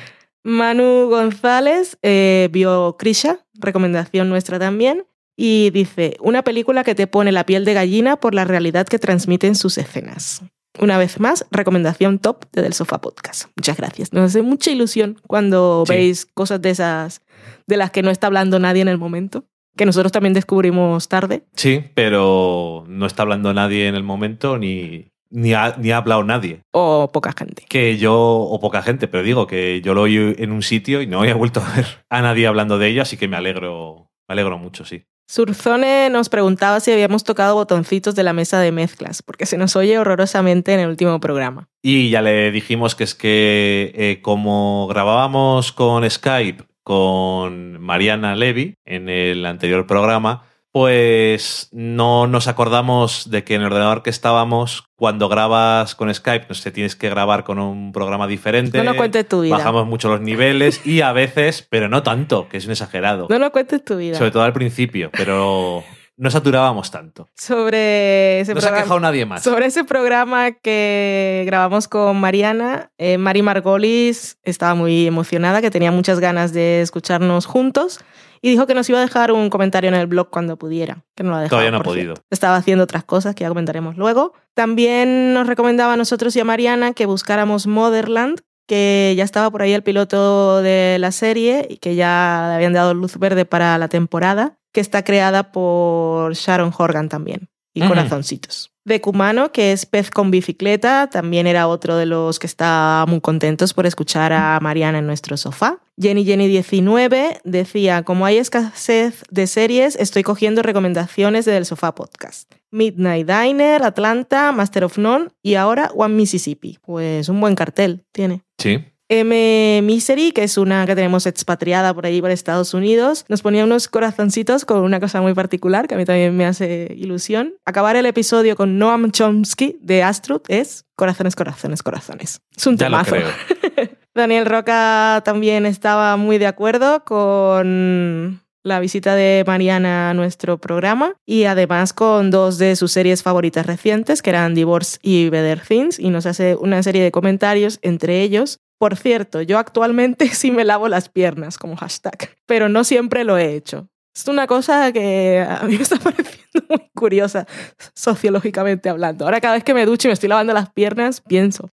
[0.47, 5.05] Manu González eh, vio Krisha, recomendación nuestra también,
[5.35, 8.97] y dice, una película que te pone la piel de gallina por la realidad que
[8.97, 10.41] transmiten sus escenas.
[10.79, 13.49] Una vez más, recomendación top de Del Sofá Podcast.
[13.57, 14.13] Muchas gracias.
[14.13, 15.93] Nos hace mucha ilusión cuando Sí.
[15.93, 17.21] veis cosas de esas
[17.67, 19.43] de las que no está hablando nadie en el momento,
[19.75, 21.43] que nosotros también descubrimos tarde.
[21.55, 26.23] Sí, pero no está hablando nadie en el momento ni, ni, ha, ni ha hablado
[26.23, 26.61] nadie.
[26.71, 27.65] O poca gente.
[27.67, 31.07] Que yo, o poca gente, pero digo que yo lo oí en un sitio y
[31.07, 34.33] no he vuelto a ver a nadie hablando de ello, así que me alegro, me
[34.33, 35.03] alegro mucho, sí.
[35.29, 39.75] Surzone nos preguntaba si habíamos tocado botoncitos de la mesa de mezclas, porque se nos
[39.75, 41.67] oye horrorosamente en el último programa.
[41.83, 48.75] Y ya le dijimos que es que eh, como grabábamos con Skype con Mariana Levy
[48.85, 50.45] en el anterior programa,
[50.77, 56.45] pues no nos acordamos de que en el ordenador que estábamos, cuando grabas con Skype,
[56.47, 58.77] no sé, tienes que grabar con un programa diferente.
[58.77, 59.57] No nos cuentes tu vida.
[59.57, 63.25] Bajamos mucho los niveles y a veces, pero no tanto, que es un exagerado.
[63.27, 64.19] No nos cuentes tu vida.
[64.19, 65.83] Sobre todo al principio, pero
[66.17, 67.29] no saturábamos tanto.
[67.35, 69.43] Sobre ese No se ha quejado nadie más.
[69.43, 75.91] Sobre ese programa que grabamos con Mariana, eh, Mari Margolis estaba muy emocionada, que tenía
[75.91, 77.99] muchas ganas de escucharnos juntos
[78.41, 81.23] y dijo que nos iba a dejar un comentario en el blog cuando pudiera, que
[81.23, 81.57] no lo ha dejado.
[81.57, 82.15] Todavía no ha podido.
[82.15, 82.23] cierto.
[82.31, 84.33] Estaba haciendo otras cosas que ya comentaremos luego.
[84.53, 89.61] También nos recomendaba a nosotros y a Mariana que buscáramos Motherland, que ya estaba por
[89.61, 93.77] ahí el piloto de la serie y que ya le habían dado luz verde para
[93.77, 97.49] la temporada, que está creada por Sharon Horgan también.
[97.73, 98.71] Y corazoncitos.
[98.85, 103.19] De Cumano, que es pez con bicicleta, también era otro de los que está muy
[103.19, 105.79] contentos por escuchar a Mariana en nuestro sofá.
[105.99, 112.53] Jenny Jenny 19 decía, como hay escasez de series, estoy cogiendo recomendaciones del Sofá Podcast.
[112.69, 116.77] Midnight Diner, Atlanta, Master of None y ahora One Mississippi.
[116.83, 118.43] Pues un buen cartel tiene.
[118.59, 118.85] Sí.
[119.09, 119.81] M.
[119.83, 123.87] Misery, que es una que tenemos expatriada por ahí por Estados Unidos, nos ponía unos
[123.87, 127.53] corazoncitos con una cosa muy particular que a mí también me hace ilusión.
[127.65, 132.41] Acabar el episodio con Noam Chomsky de Astrud es corazones, corazones, corazones.
[132.55, 133.15] Es un Ya lo temazo.
[133.15, 133.87] creo.
[134.15, 141.13] Daniel Roca también estaba muy de acuerdo con la visita de Mariana a nuestro programa
[141.25, 145.99] y además con dos de sus series favoritas recientes, que eran Divorce y Better Things,
[145.99, 148.59] y nos hace una serie de comentarios entre ellos.
[148.79, 153.37] Por cierto, yo actualmente sí me lavo las piernas como hashtag, pero no siempre lo
[153.37, 153.89] he hecho.
[154.15, 157.45] Es una cosa que a mí me está pareciendo muy curiosa,
[157.93, 159.25] sociológicamente hablando.
[159.25, 161.69] Ahora cada vez que me ducho y me estoy lavando las piernas, pienso,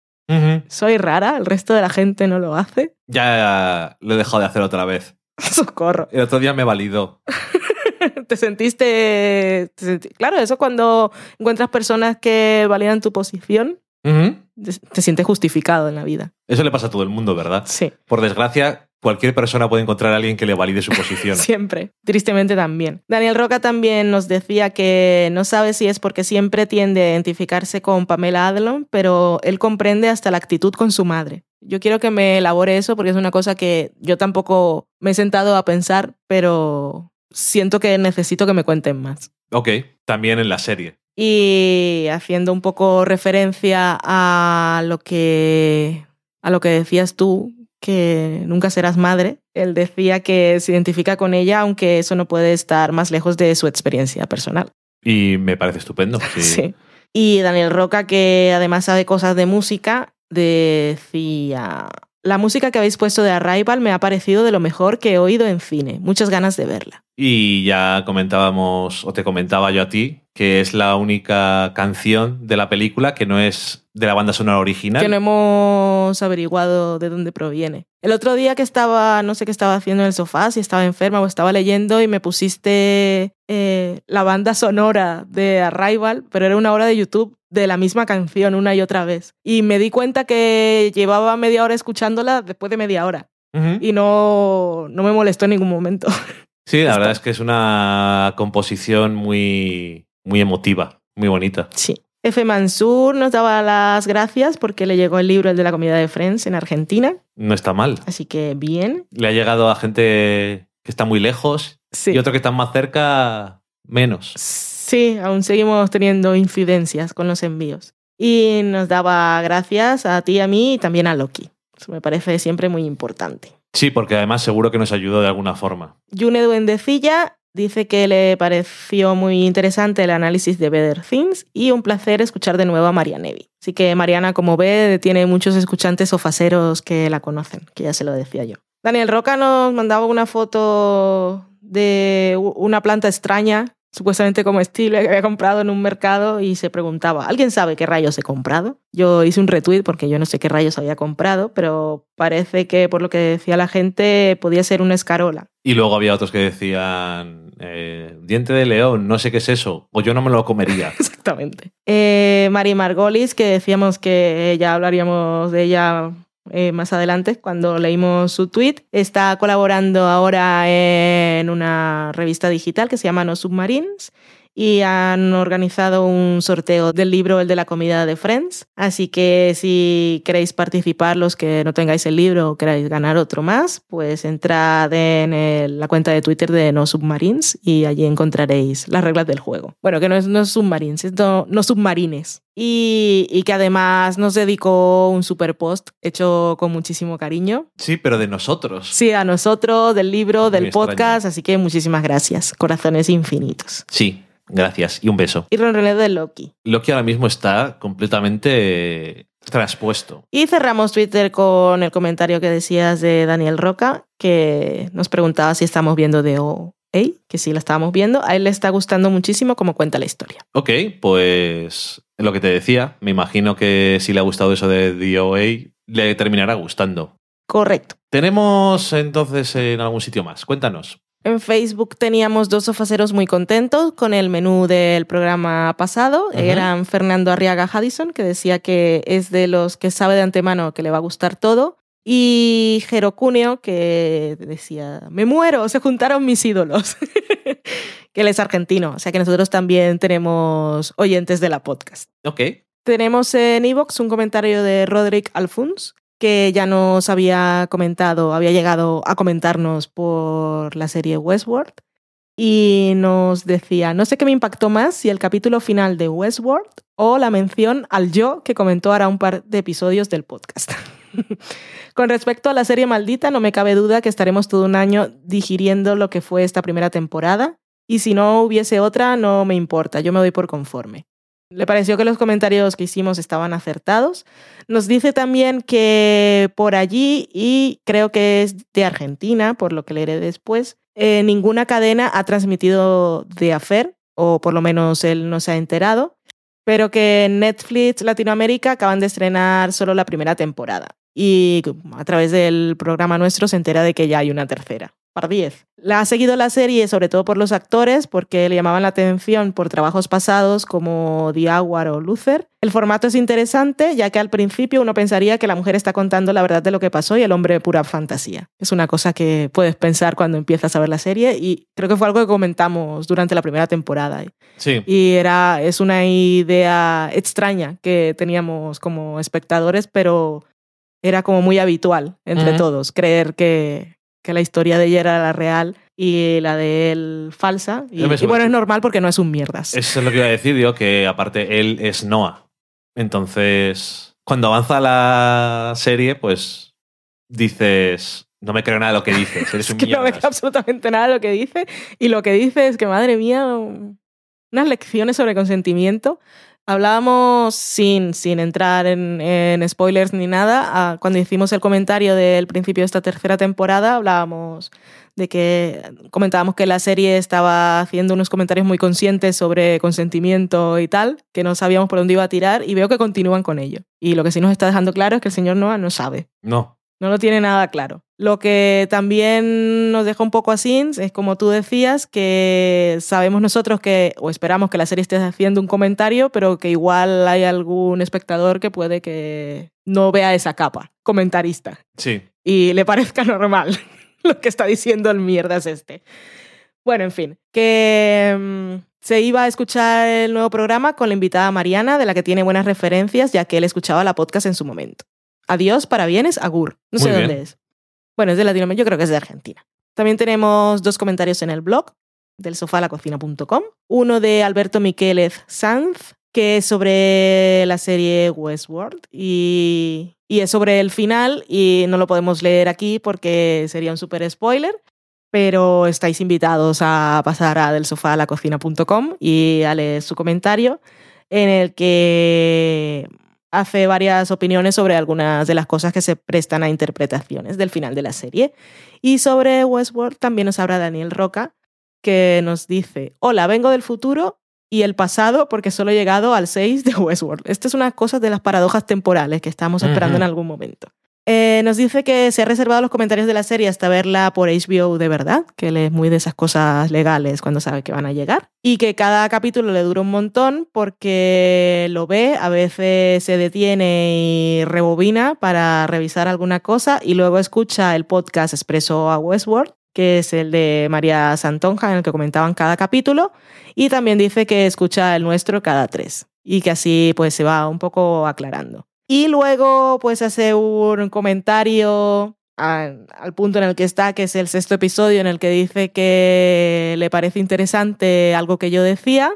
[0.69, 2.95] soy rara, el resto de la gente no lo hace.
[3.07, 5.15] Ya lo he dejado de hacer otra vez.
[5.37, 6.07] Socorro.
[6.11, 7.21] El otro día me validó.
[8.27, 15.25] Te sentiste, te senti- Claro, eso cuando encuentras personas que validan tu posición, Te sientes
[15.25, 16.33] justificado en la vida.
[16.47, 17.63] Eso le pasa a todo el mundo, ¿verdad?
[17.65, 21.35] Sí, Por desgracia, cualquier persona puede encontrar a alguien que le valide su posición.
[21.37, 21.91] siempre.
[22.05, 23.03] Tristemente también.
[23.07, 27.81] Daniel Roca también nos decía que no sabe si es porque siempre tiende a identificarse
[27.81, 31.43] con Pamela Adlon, pero él comprende hasta la actitud con su madre.
[31.61, 35.13] Yo quiero que me elabore eso porque es una cosa que yo tampoco me he
[35.13, 39.31] sentado a pensar, pero siento que necesito que me cuenten más.
[39.51, 39.69] Ok,
[40.05, 40.97] también en la serie.
[41.23, 46.07] Y haciendo un poco referencia a lo que
[46.41, 51.35] a lo que decías tú, que nunca serás madre, él decía que se identifica con
[51.35, 54.71] ella, aunque eso no puede estar más lejos de su experiencia personal.
[55.03, 56.19] Y me parece estupendo.
[56.33, 56.41] Sí.
[56.41, 56.75] Sí.
[57.13, 61.89] Y Daniel Roca, que además sabe cosas de música, decía,
[62.23, 65.17] la música que habéis puesto de Arrival me ha parecido de lo mejor que he
[65.19, 65.99] oído en cine.
[65.99, 67.03] Muchas ganas de verla.
[67.15, 72.57] Y ya comentábamos, o te comentaba yo a ti, que es la única canción de
[72.57, 75.01] la película que no es de la banda sonora original.
[75.01, 77.87] que no hemos averiguado de dónde proviene.
[78.01, 80.85] El otro día que estaba, no sé qué estaba haciendo en el sofá, si estaba
[80.85, 86.55] enferma o estaba leyendo y me pusiste eh, la banda sonora de Arrival, pero era
[86.55, 89.35] una hora de YouTube de la misma canción una y otra vez.
[89.43, 93.27] Y me di cuenta que llevaba media hora escuchándola después de media hora.
[93.81, 96.07] Y no, no me molestó en ningún momento.
[96.65, 101.69] Sí, la verdad es que es una composición muy, muy emotiva, muy bonita.
[101.75, 102.01] Sí.
[102.23, 102.45] F.
[102.45, 106.07] Mansur nos daba las gracias porque le llegó el libro, el de la comida de
[106.07, 107.15] Friends, en Argentina.
[107.35, 107.99] No está mal.
[108.05, 109.07] Así que bien.
[109.09, 112.11] Le ha llegado a gente que está muy lejos Sí.
[112.11, 114.33] y otro que está más cerca, menos.
[114.37, 117.95] Sí, aún seguimos teniendo incidencias con los envíos.
[118.19, 121.49] Y nos daba gracias a ti, a mí y también a Loki.
[121.75, 123.51] Eso me parece siempre muy importante.
[123.73, 125.95] Sí, porque además seguro que nos ayudó de alguna forma.
[126.11, 131.83] Yune Duendecilla dice que le pareció muy interesante el análisis de Better Things y un
[131.83, 133.49] placer escuchar de nuevo a María Nevi.
[133.61, 138.03] Así que Mariana, como ve, tiene muchos escuchantes sofaseros que la conocen, que ya se
[138.03, 138.55] lo decía yo.
[138.83, 145.61] Daniel Roca nos mandaba una foto de una planta extraña, supuestamente comestible, que había comprado
[145.61, 148.79] en un mercado y se preguntaba, ¿alguien sabe qué rayos he comprado?
[148.91, 152.87] Yo hice un retweet porque yo no sé qué rayos había comprado, pero parece que
[152.89, 155.47] por lo que decía la gente podía ser una escarola.
[155.63, 159.89] Y luego había otros que decían, eh, diente de león, no sé qué es eso,
[159.91, 160.89] o yo no me lo comería.
[160.99, 161.71] Exactamente.
[161.85, 166.11] Eh, Mari Margolis, que decíamos que ya hablaríamos de ella
[166.49, 168.75] eh, más adelante cuando leímos su tweet.
[168.91, 174.11] Está colaborando ahora en una revista digital que se llama No Submarines
[174.53, 178.65] y han organizado un sorteo del libro El de la comida de Friends.
[178.75, 183.41] Así que si queréis participar, los que no tengáis el libro o queráis ganar otro
[183.41, 188.87] más, pues entrad en el- la cuenta de Twitter de No Submarines y allí encontraréis
[188.87, 189.75] las reglas del juego.
[189.81, 192.41] Bueno, que no es No Submarines, es No, no Submarines.
[192.53, 197.67] Y, y que además nos dedicó un super post hecho con muchísimo cariño.
[197.77, 198.89] Sí, pero de nosotros.
[198.91, 200.87] Sí, a nosotros, del libro, Muy del extraño.
[200.87, 202.53] podcast, así que muchísimas gracias.
[202.57, 203.85] Corazones infinitos.
[203.89, 204.23] Sí,
[204.53, 205.03] gracias.
[205.03, 205.47] Y un beso.
[205.49, 206.53] Y Ronroneo de Loki.
[206.63, 210.23] Loki ahora mismo está completamente traspuesto.
[210.31, 215.65] Y cerramos Twitter con el comentario que decías de Daniel Roca, que nos preguntaba si
[215.65, 216.39] estamos viendo de
[217.27, 218.23] que sí la estábamos viendo.
[218.23, 220.45] A él le está gustando muchísimo cómo cuenta la historia.
[220.53, 220.69] Ok,
[220.99, 225.71] pues lo que te decía, me imagino que si le ha gustado eso de DOA,
[225.87, 227.15] le terminará gustando.
[227.47, 227.95] Correcto.
[228.09, 230.45] Tenemos entonces en algún sitio más.
[230.45, 230.99] Cuéntanos.
[231.23, 236.31] En Facebook teníamos dos sofaceros muy contentos con el menú del programa pasado.
[236.33, 240.81] Eran Fernando Arriaga Haddison, que decía que es de los que sabe de antemano que
[240.81, 241.77] le va a gustar todo.
[242.03, 246.97] Y Jero Cuneo, que decía, me muero, se juntaron mis ídolos.
[248.13, 252.09] que él es argentino, o sea que nosotros también tenemos oyentes de la podcast.
[252.25, 252.41] Ok.
[252.83, 259.01] Tenemos en Evox un comentario de Roderick Alfuns, que ya nos había comentado, había llegado
[259.07, 261.73] a comentarnos por la serie Westworld.
[262.37, 266.69] Y nos decía, no sé qué me impactó más, si el capítulo final de Westworld
[266.95, 270.71] o la mención al yo que comentó ahora un par de episodios del podcast.
[271.95, 275.11] Con respecto a la serie maldita, no me cabe duda que estaremos todo un año
[275.23, 277.57] digiriendo lo que fue esta primera temporada.
[277.87, 281.07] Y si no hubiese otra, no me importa, yo me doy por conforme.
[281.51, 284.25] Le pareció que los comentarios que hicimos estaban acertados.
[284.69, 289.93] Nos dice también que por allí, y creo que es de Argentina, por lo que
[289.93, 295.41] leeré después, eh, ninguna cadena ha transmitido The Affair, o por lo menos él no
[295.41, 296.17] se ha enterado,
[296.63, 300.95] pero que Netflix Latinoamérica acaban de estrenar solo la primera temporada.
[301.13, 301.63] Y
[301.97, 304.93] a través del programa nuestro se entera de que ya hay una tercera.
[305.13, 305.67] Par 10.
[305.75, 309.51] La ha seguido la serie sobre todo por los actores, porque le llamaban la atención
[309.51, 312.47] por trabajos pasados como The Hour o Luther.
[312.61, 316.31] El formato es interesante, ya que al principio uno pensaría que la mujer está contando
[316.31, 318.49] la verdad de lo que pasó y el hombre pura fantasía.
[318.57, 321.97] Es una cosa que puedes pensar cuando empiezas a ver la serie y creo que
[321.97, 324.23] fue algo que comentamos durante la primera temporada.
[324.57, 324.83] Sí.
[324.85, 330.45] Y era, es una idea extraña que teníamos como espectadores, pero
[331.01, 335.33] era como muy habitual entre todos, creer que, que la historia de ella era la
[335.33, 337.85] real y la de él falsa.
[337.91, 339.75] Y, Yo bueno, es normal porque no es un mierdas.
[339.75, 342.47] Eso es lo que iba a decir, digo, que aparte él es Noah.
[342.95, 346.73] Entonces, cuando avanza la serie, pues
[347.29, 350.11] dices, no me creo nada de lo que dices, eres Es un que no me
[350.11, 351.67] creo absolutamente nada de lo que dice.
[351.99, 356.19] Y lo que dice es que, madre mía, unas lecciones sobre consentimiento.
[356.67, 360.63] Hablábamos sin, sin entrar en, en spoilers ni nada.
[360.67, 364.71] ah, Cuando hicimos el comentario del principio de esta tercera temporada, hablábamos
[365.15, 365.81] de que
[366.11, 371.43] comentábamos que la serie estaba haciendo unos comentarios muy conscientes sobre consentimiento y tal, que
[371.43, 373.81] no sabíamos por dónde iba a tirar, y veo que continúan con ello.
[373.99, 376.29] Y lo que sí nos está dejando claro es que el señor Noah no sabe.
[376.41, 376.77] No.
[377.01, 378.03] No lo tiene nada claro.
[378.21, 383.79] Lo que también nos deja un poco así es, como tú decías, que sabemos nosotros
[383.79, 387.99] que, o esperamos que la serie esté haciendo un comentario, pero que igual hay algún
[387.99, 392.21] espectador que puede que no vea esa capa comentarista Sí.
[392.43, 393.79] y le parezca normal
[394.23, 396.03] lo que está diciendo el mierdas este.
[396.85, 401.49] Bueno, en fin, que mm, se iba a escuchar el nuevo programa con la invitada
[401.49, 404.63] Mariana, de la que tiene buenas referencias, ya que él escuchaba la podcast en su
[404.63, 405.05] momento.
[405.47, 406.77] Adiós, para bienes, Agur.
[406.91, 407.21] No sé bien.
[407.27, 407.57] dónde es.
[408.21, 409.65] Bueno, es de Latinoamérica, yo creo que es de Argentina.
[409.95, 411.85] También tenemos dos comentarios en el blog
[412.37, 413.63] del sofalacocina.com.
[413.87, 420.79] Uno de Alberto Miquélez Sanz, que es sobre la serie Westworld y, y es sobre
[420.81, 424.75] el final y no lo podemos leer aquí porque sería un super spoiler,
[425.31, 430.79] pero estáis invitados a pasar a delsofalacocina.com y a leer su comentario
[431.31, 433.09] en el que
[433.51, 437.95] hace varias opiniones sobre algunas de las cosas que se prestan a interpretaciones del final
[437.95, 438.53] de la serie.
[439.01, 441.53] Y sobre Westworld también nos habla Daniel Roca,
[442.01, 446.47] que nos dice, hola, vengo del futuro y el pasado porque solo he llegado al
[446.47, 447.43] 6 de Westworld.
[447.45, 450.87] Esta es una cosa de las paradojas temporales que estamos esperando en algún momento.
[451.27, 454.49] Eh, nos dice que se ha reservado los comentarios de la serie hasta verla por
[454.49, 458.07] HBO de verdad, que él es muy de esas cosas legales cuando sabe que van
[458.07, 458.49] a llegar.
[458.63, 464.15] Y que cada capítulo le dura un montón porque lo ve, a veces se detiene
[464.15, 470.19] y rebobina para revisar alguna cosa y luego escucha el podcast Expreso a Westworld, que
[470.19, 473.31] es el de María Santonja en el que comentaban cada capítulo.
[473.75, 477.67] Y también dice que escucha el nuestro cada tres y que así pues se va
[477.67, 478.87] un poco aclarando.
[479.11, 484.47] Y luego pues hace un comentario al punto en el que está, que es el
[484.47, 489.33] sexto episodio, en el que dice que le parece interesante algo que yo decía.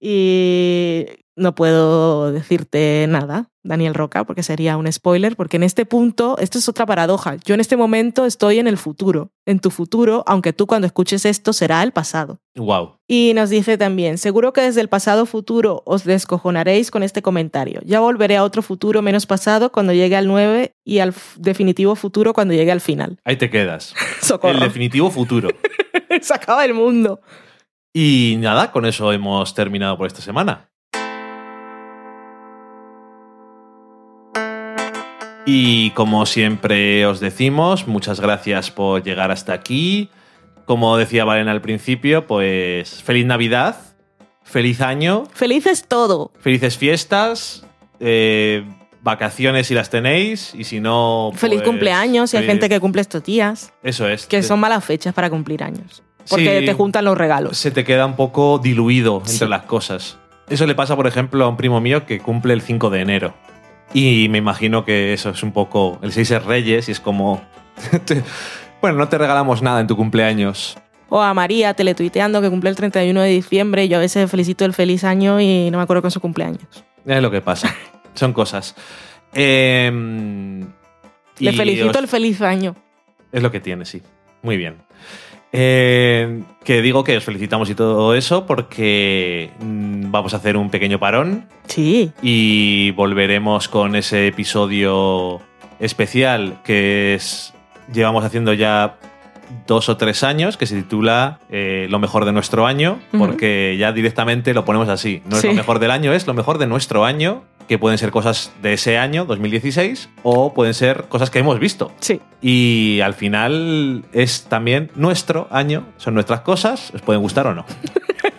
[0.00, 1.06] Y
[1.36, 6.58] no puedo decirte nada, Daniel Roca, porque sería un spoiler, porque en este punto, esto
[6.58, 10.54] es otra paradoja, yo en este momento estoy en el futuro, en tu futuro, aunque
[10.54, 12.40] tú cuando escuches esto será el pasado.
[12.54, 12.98] Wow.
[13.06, 17.80] Y nos dice también, seguro que desde el pasado futuro os descojonaréis con este comentario.
[17.84, 22.32] Ya volveré a otro futuro menos pasado cuando llegue al 9 y al definitivo futuro
[22.32, 23.18] cuando llegue al final.
[23.24, 23.94] Ahí te quedas.
[24.22, 24.54] Socorro.
[24.54, 25.50] El definitivo futuro.
[26.22, 27.20] Se acaba el mundo.
[27.92, 30.70] Y nada, con eso hemos terminado por esta semana.
[35.48, 40.10] Y como siempre os decimos, muchas gracias por llegar hasta aquí.
[40.64, 43.76] Como decía Valen al principio, pues feliz Navidad,
[44.42, 46.32] feliz año, Felices todo.
[46.40, 47.64] felices fiestas,
[48.00, 48.64] eh,
[49.02, 51.30] vacaciones si las tenéis y si no...
[51.36, 53.72] Feliz pues, cumpleaños si hay gente que cumple estos días.
[53.84, 54.26] Eso es.
[54.26, 56.02] Que son malas fechas para cumplir años.
[56.28, 56.66] Porque Sí.
[56.66, 57.56] te juntan los regalos.
[57.56, 60.18] se te queda un poco diluido entre las cosas.
[60.50, 63.34] Eso le pasa, por ejemplo, a un primo mío que cumple el 5 de enero.
[63.94, 65.98] Y me imagino que eso es un poco.
[66.02, 67.42] El 6 es Reyes y es como.
[68.82, 70.76] bueno, no te regalamos nada en tu cumpleaños.
[71.08, 74.64] O a María teletuiteando que cumple el 31 de diciembre y yo a veces felicito
[74.64, 76.62] el feliz año y no me acuerdo con su cumpleaños.
[77.06, 77.74] Es lo que pasa.
[78.14, 78.74] Son cosas.
[79.32, 80.60] Em,
[81.38, 82.74] Le felicito os- el feliz año.
[83.30, 84.02] Es lo que tiene, sí.
[84.42, 84.76] Muy bien.
[85.58, 90.68] Eh, que digo que os felicitamos y todo eso porque mm, vamos a hacer un
[90.68, 91.46] pequeño parón.
[91.66, 92.12] Sí.
[92.22, 95.40] y volveremos con ese episodio
[95.80, 97.54] especial que es
[97.92, 98.96] llevamos haciendo ya
[99.66, 103.92] dos o tres años que se titula eh, Lo mejor de nuestro año porque ya
[103.92, 105.22] directamente lo ponemos así.
[105.28, 108.10] No es lo mejor del año es lo mejor de nuestro año que pueden ser
[108.10, 112.20] cosas de ese año 2016 o pueden ser cosas que hemos visto Sí.
[112.40, 117.64] y al final es también nuestro año, son nuestras cosas, os pueden gustar o no.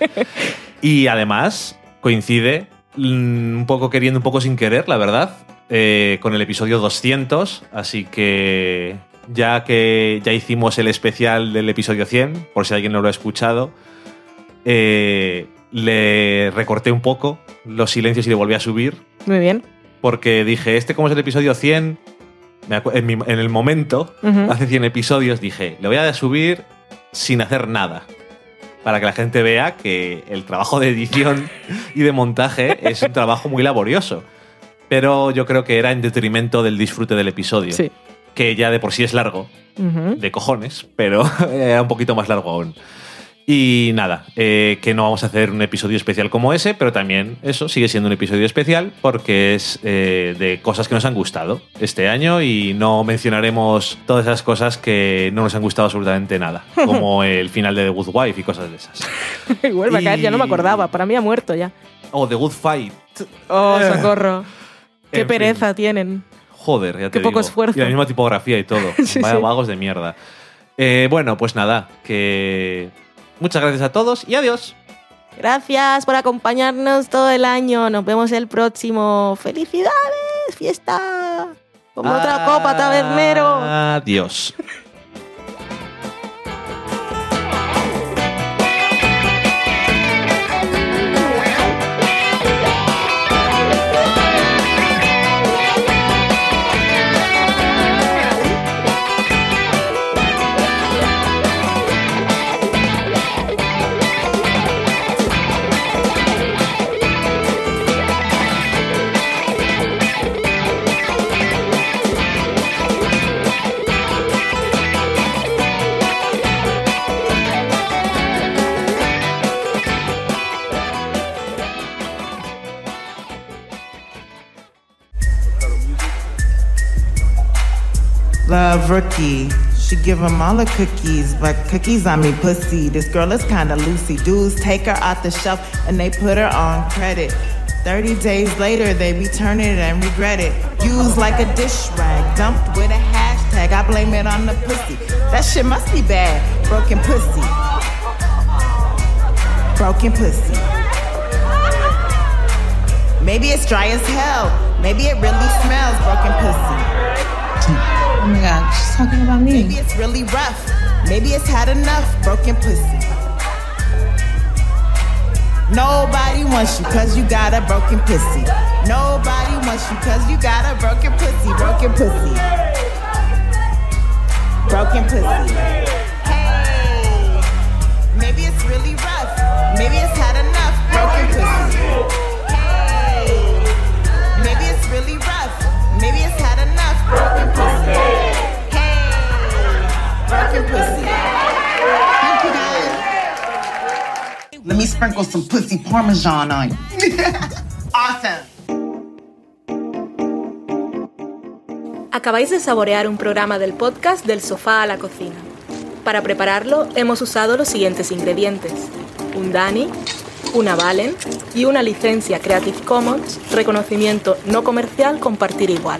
[0.82, 5.38] y además coincide mm, un poco queriendo, un poco sin querer, la verdad,
[5.70, 8.96] eh, con el episodio 200, así que
[9.34, 13.12] ya que ya hicimos el especial del episodio 100, por si alguien no lo ha
[13.12, 13.72] escuchado,
[14.64, 18.96] eh, le recorté un poco los silencios y le volví a subir
[19.26, 19.64] Muy bien.
[20.02, 21.98] porque dije, este como es el episodio 100,
[22.70, 24.14] me acu- en, mi- en el momento,
[24.50, 26.64] hace 100 episodios, dije, le voy a subir
[27.12, 28.04] sin hacer nada.
[28.84, 31.50] Para que la gente vea que el trabajo de edición
[31.94, 34.24] y de montaje es un trabajo muy laborioso.
[34.88, 37.74] Pero yo creo que era en detrimento del disfrute del episodio.
[37.74, 37.92] Sí.
[38.34, 42.50] Que ya de por sí es largo, de cojones, pero era un poquito más largo
[42.52, 42.76] aún.
[43.50, 47.38] Y nada, eh, que no vamos a hacer un episodio especial como ese, pero también
[47.44, 51.62] eso sigue siendo un episodio especial porque es eh, de cosas que nos han gustado
[51.80, 56.66] este año y no mencionaremos todas esas cosas que no nos han gustado absolutamente nada,
[56.76, 59.08] como el final de The Good Wife y cosas de esas.
[59.74, 60.88] Vuelve a caer, ya no me acordaba.
[60.90, 61.72] Para mí ha muerto ya.
[62.12, 62.94] O The Good Fight.
[63.48, 63.94] Oh, Eh.
[63.94, 64.44] socorro.
[65.10, 65.28] Qué En fin.
[65.28, 66.22] pereza tienen.
[66.52, 67.48] Joder, ya te Qué poco digo.
[67.48, 67.80] esfuerzo.
[67.80, 68.92] Y la misma tipografía y todo.
[69.06, 69.42] Sí, Vaya sí.
[69.42, 70.18] vagos de mierda.
[70.78, 72.90] Eh, bueno, pues nada, que
[73.40, 74.76] muchas gracias a todos y adiós.
[75.38, 77.90] Gracias por acompañarnos todo el año.
[77.90, 79.38] Nos vemos el próximo.
[79.40, 80.56] ¡Felicidades!
[80.58, 81.48] ¡Fiesta!
[81.94, 83.46] Como otra copa, tabernero.
[83.46, 84.54] Adiós.
[128.48, 129.50] Love rookie.
[129.78, 132.88] She give him all the cookies, but cookies on me pussy.
[132.88, 134.24] This girl is kinda loosey.
[134.24, 137.36] Dudes take her off the shelf and they put her on credit.
[137.84, 140.54] 30 days later, they return it and regret it.
[140.82, 143.74] Used like a dish rag, dumped with a hashtag.
[143.74, 144.96] I blame it on the pussy.
[145.32, 146.40] That shit must be bad.
[146.70, 147.44] Broken pussy.
[149.76, 150.56] Broken pussy.
[153.22, 154.48] Maybe it's dry as hell.
[154.82, 156.97] Maybe it really smells broken pussy.
[158.28, 159.64] Oh my god, she's talking about me.
[159.64, 160.60] Maybe it's really rough.
[161.08, 163.00] Maybe it's had enough broken pussy.
[165.72, 168.44] Nobody wants you cause you got a broken pussy.
[168.84, 171.56] Nobody wants you cause you got a broken pussy.
[171.56, 172.36] Broken pussy.
[174.68, 175.56] Broken pussy.
[176.28, 177.40] Hey.
[178.20, 179.32] Maybe it's really rough.
[179.80, 182.27] Maybe it's had enough broken pussy.
[190.64, 191.04] Pussy.
[192.22, 192.90] Thank you guys.
[194.66, 196.78] Let me sprinkle some pussy parmesan on you.
[197.94, 198.46] awesome.
[202.12, 205.36] Acabáis de saborear un programa del podcast Del sofá a la cocina.
[206.04, 208.74] Para prepararlo hemos usado los siguientes ingredientes.
[209.36, 209.90] Un Dani,
[210.54, 211.16] una Valen
[211.54, 216.00] y una licencia Creative Commons, reconocimiento no comercial compartir igual.